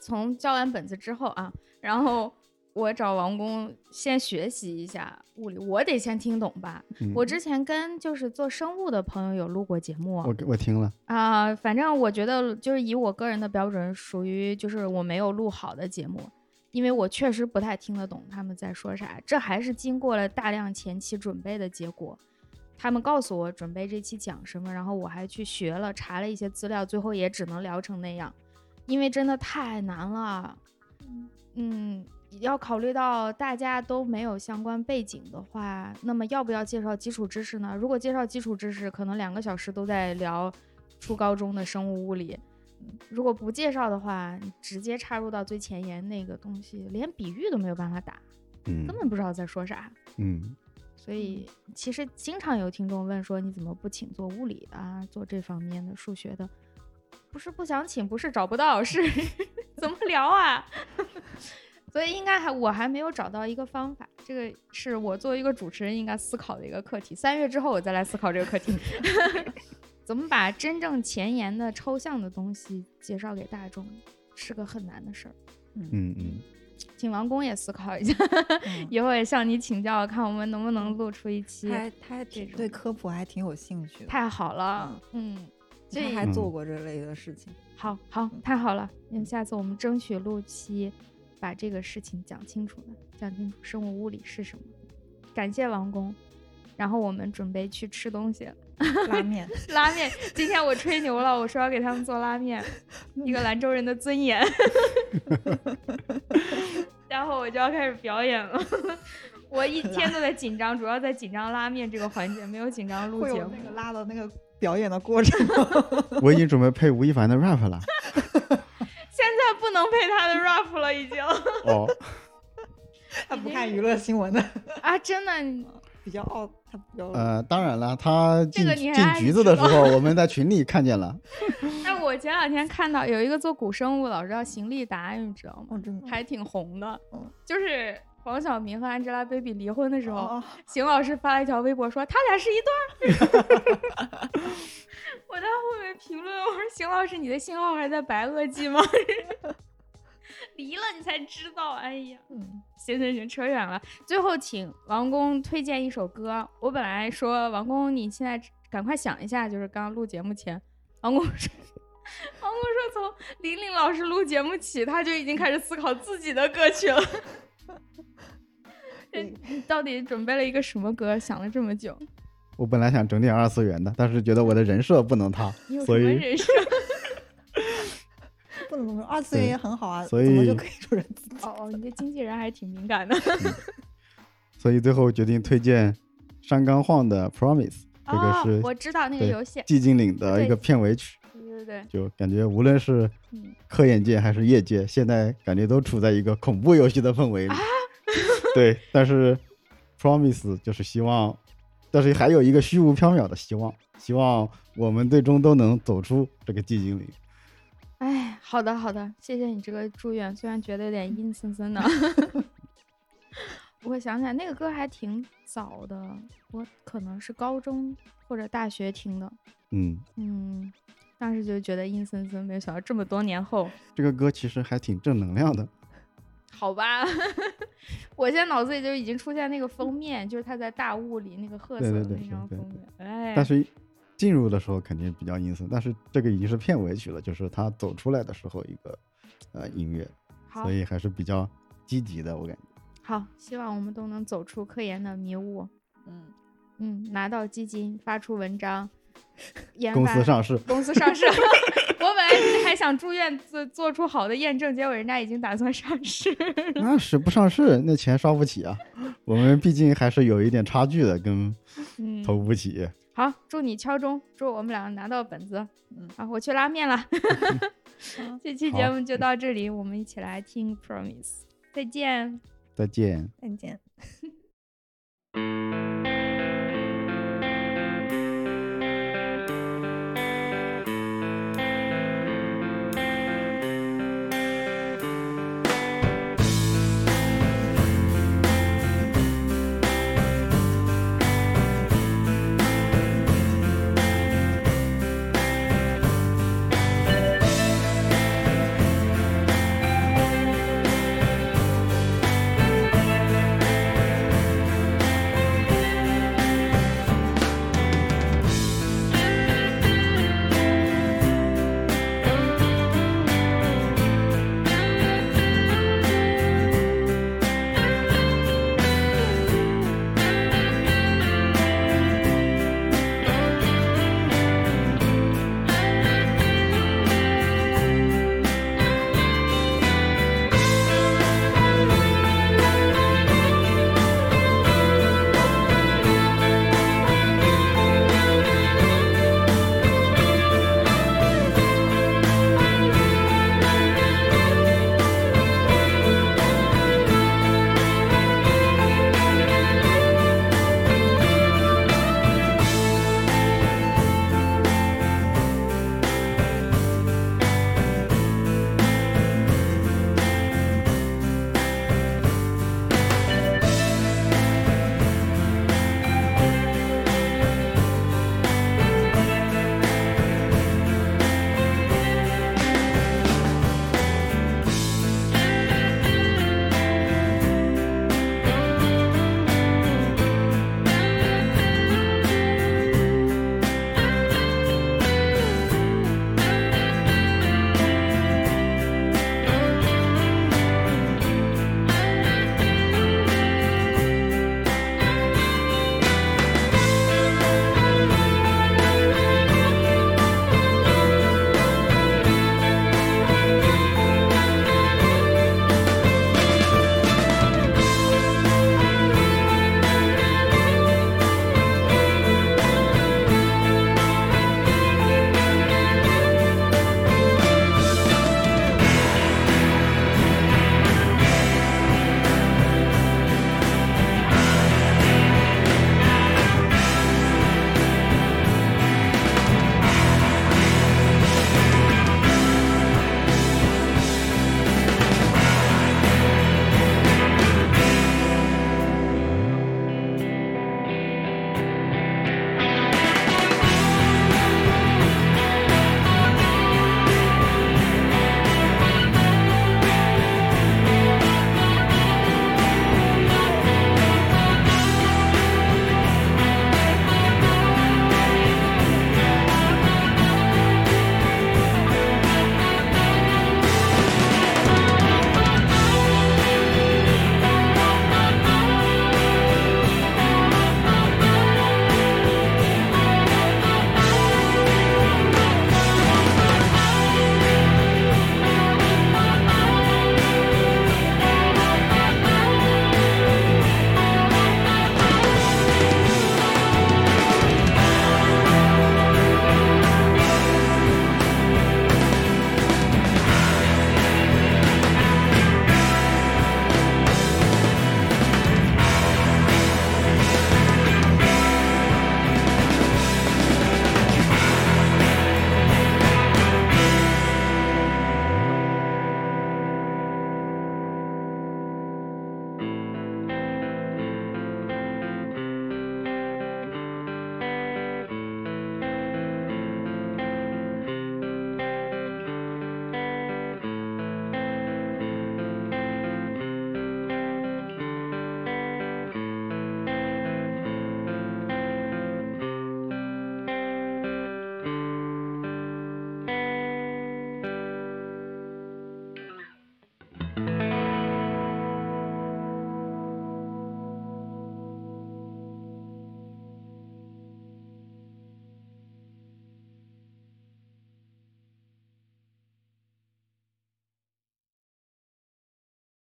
[0.00, 2.34] 从交完本子之后啊，然后
[2.72, 6.84] 我找王工先学习一下物理，我得先听懂吧。
[7.00, 16.20] 嗯我之前跟就是做生物的朋友有录过节目我我听了，啊、反正我觉得就是以我个人的标准，属于就是我没有录好的节目，
[16.70, 19.20] 因为我确实不太听得懂他们在说啥。
[19.26, 22.18] 这还是经过了大量前期准备的结果。
[22.82, 28.32] 他们告诉我准备这期讲什么，然后我还去学了，查了一些资料，最后也只能聊成那样，
[28.86, 30.56] 因为真的太难了。
[31.56, 32.02] 嗯，
[32.38, 37.76] 要考虑到大家都没有相关背景的话，那么要不要介绍基础知识呢？
[37.76, 40.50] 如果介绍基础知识，可能两个小时都在聊
[41.00, 42.38] 初高中的生物物理。
[43.08, 48.18] 如果不介绍的话，直接插入到最前沿那个东西，连比喻都没有办法打，
[48.66, 49.90] 嗯根本不知道在说啥。
[50.16, 50.56] 嗯
[50.96, 56.48] 所以其实经常有听众问说，你怎么不请做物理的啊，做这方面的数学的？
[57.32, 59.02] 不是不想请，不是找不到，是
[59.76, 60.64] 怎么聊啊？
[61.92, 67.14] 所以应该还我还没有找到一个方法，这个是我作为一个主持人应该思考的一个课题。
[67.14, 68.76] 三月之后我再来思考这个课题，
[70.04, 73.86] 怎么把真正前沿的抽象的东西介绍给大众，
[74.34, 75.34] 是个很难的事儿。
[75.74, 76.38] 嗯嗯，
[76.96, 78.14] 请王工也思考一下，
[78.66, 81.68] 嗯以后也向你请教，看我们能不能录出一期。
[81.68, 85.46] 他还他还这种对科普还挺有兴趣的，太好了，嗯，
[85.88, 87.52] 这他还嗯做过这类的事情。
[87.76, 90.92] 好好太好了，那，下次我们争取录期，
[91.40, 92.88] 把这个事情讲清楚的，
[93.18, 94.62] 讲清楚生物物理是什么。
[95.34, 96.14] 感谢王工，
[96.76, 98.54] 然后我们准备去吃东西了，
[99.08, 100.10] 拉面， 拉面。
[100.34, 102.62] 今天我吹牛了，我说要给他们做拉面，
[103.14, 104.44] 一个兰州人的尊严。
[107.08, 108.60] 然后我就要开始表演了，
[109.48, 113.64] 我一天都在紧张，主要在紧张拉面这个环节，没有紧张录节目会那。
[113.68, 115.46] 个拉到那个表演的过程？
[116.22, 117.80] 我已经准备配吴亦凡的 rap 了。
[119.20, 121.22] 现在不能配他的 rap 了，已经。
[121.64, 121.86] 哦，
[123.28, 124.42] 他不看娱乐新闻的，
[124.80, 125.32] 啊，真的，
[126.04, 131.14] 比较傲，他比较呃，当然了，他进这个你进爱局子的时候，我们在群里看见了。
[131.84, 135.76] 哎，我前两天看到有一个做古生物老师叫邢立达，你知道吗？
[135.76, 142.70] 哦，真的还挺红的嗯，就是黄晓明和 Angelababy 离婚的时候，哦，邢老师发了一条微博说他俩是一对
[143.10, 144.30] 儿。
[145.30, 148.80] 我在后面评论，我说邢老师，你的信号还在白垩纪吗？
[150.56, 152.18] 离了你才知道，哎呀。
[152.28, 153.80] 嗯，行行行，扯远了。
[154.06, 156.46] 最后，请王工推荐一首歌。
[156.60, 160.60] 我本来说王工，你现在赶快想一下，就是刚刚录节目前，
[161.02, 161.50] 王工说，
[162.40, 167.00] 王工说从玲玲老师录节目起，他就已经开始思考自己的歌曲了。
[169.12, 171.18] 你到底准备了一个什么歌？
[171.18, 171.96] 想了这么久，
[172.60, 175.50] 我本来想整点二次元的，但是觉得我的人设不能塌
[175.86, 176.44] 所以人设？
[178.68, 181.36] 不能这么说，二次元也很好啊，所以怎么就可以说人自己？
[181.42, 183.16] 哦 哦，你这经纪人还挺敏感的。
[184.58, 185.96] 所以最后决定推荐
[186.42, 187.70] 山冈晃的《Promise》，
[188.06, 197.60] 这个哦，是我知道那个游戏，《寂静岭》的一个片尾曲，对对对，就感觉无论是嗯，科研界还是业界，现在感觉都处在一个恐怖游戏的氛围啊里。
[198.54, 199.34] 对，但是
[199.98, 201.34] Promise 就是希望，
[201.90, 207.08] 但是还有一个虚无缥缈的希望，希望我们最终都能走出这个寂静岭。
[207.98, 211.82] 哎，好的好的，谢谢你这个祝愿，虽然觉得有点阴森森的。
[213.82, 216.16] 我想起来那个歌还挺早的，
[216.50, 217.96] 我可能是高中
[218.28, 219.32] 或者大学听的，
[219.70, 220.72] 嗯，嗯，
[221.18, 225.66] 当时就觉得阴森森，没有想到这么多年后，这个歌其实还挺正能量的。
[226.52, 227.04] 好吧，
[228.16, 233.66] 我现在脑子里就已经出现那个封面，就是他在大雾里那个褐色的对对对那张对对封面，哎，但是
[234.16, 238.98] 进入的时候肯定比较阴森，但是这个已经是片尾曲了，就是他走出来的时候一个
[239.52, 240.06] 呃音乐，
[240.52, 241.48] 所以还是比较
[241.86, 242.62] 积极的，我感觉。
[243.02, 245.66] 好，希望我们都能走出科研的迷雾，
[246.06, 246.24] 嗯，
[246.78, 248.88] 嗯，拿到基金，发出文章，
[249.76, 251.24] 研发公司上市，公司上市。
[252.00, 256.34] 我本来还想住院做做出好的验证，结果人家已经打算上市。
[256.76, 258.76] 那是不上市，那钱刷不起啊。
[259.24, 261.54] 我们毕竟还是有一点差距的，跟
[261.98, 262.90] 嗯，头部企业。
[263.12, 265.66] 好，祝你敲钟，祝我们俩拿到本子。
[265.90, 267.04] 嗯好，我去拉面了。
[268.42, 271.42] 这期节目就到这里，我们一起来听 Promise，
[271.74, 272.40] 再见。
[272.74, 273.30] 再见。
[273.42, 273.78] 再见。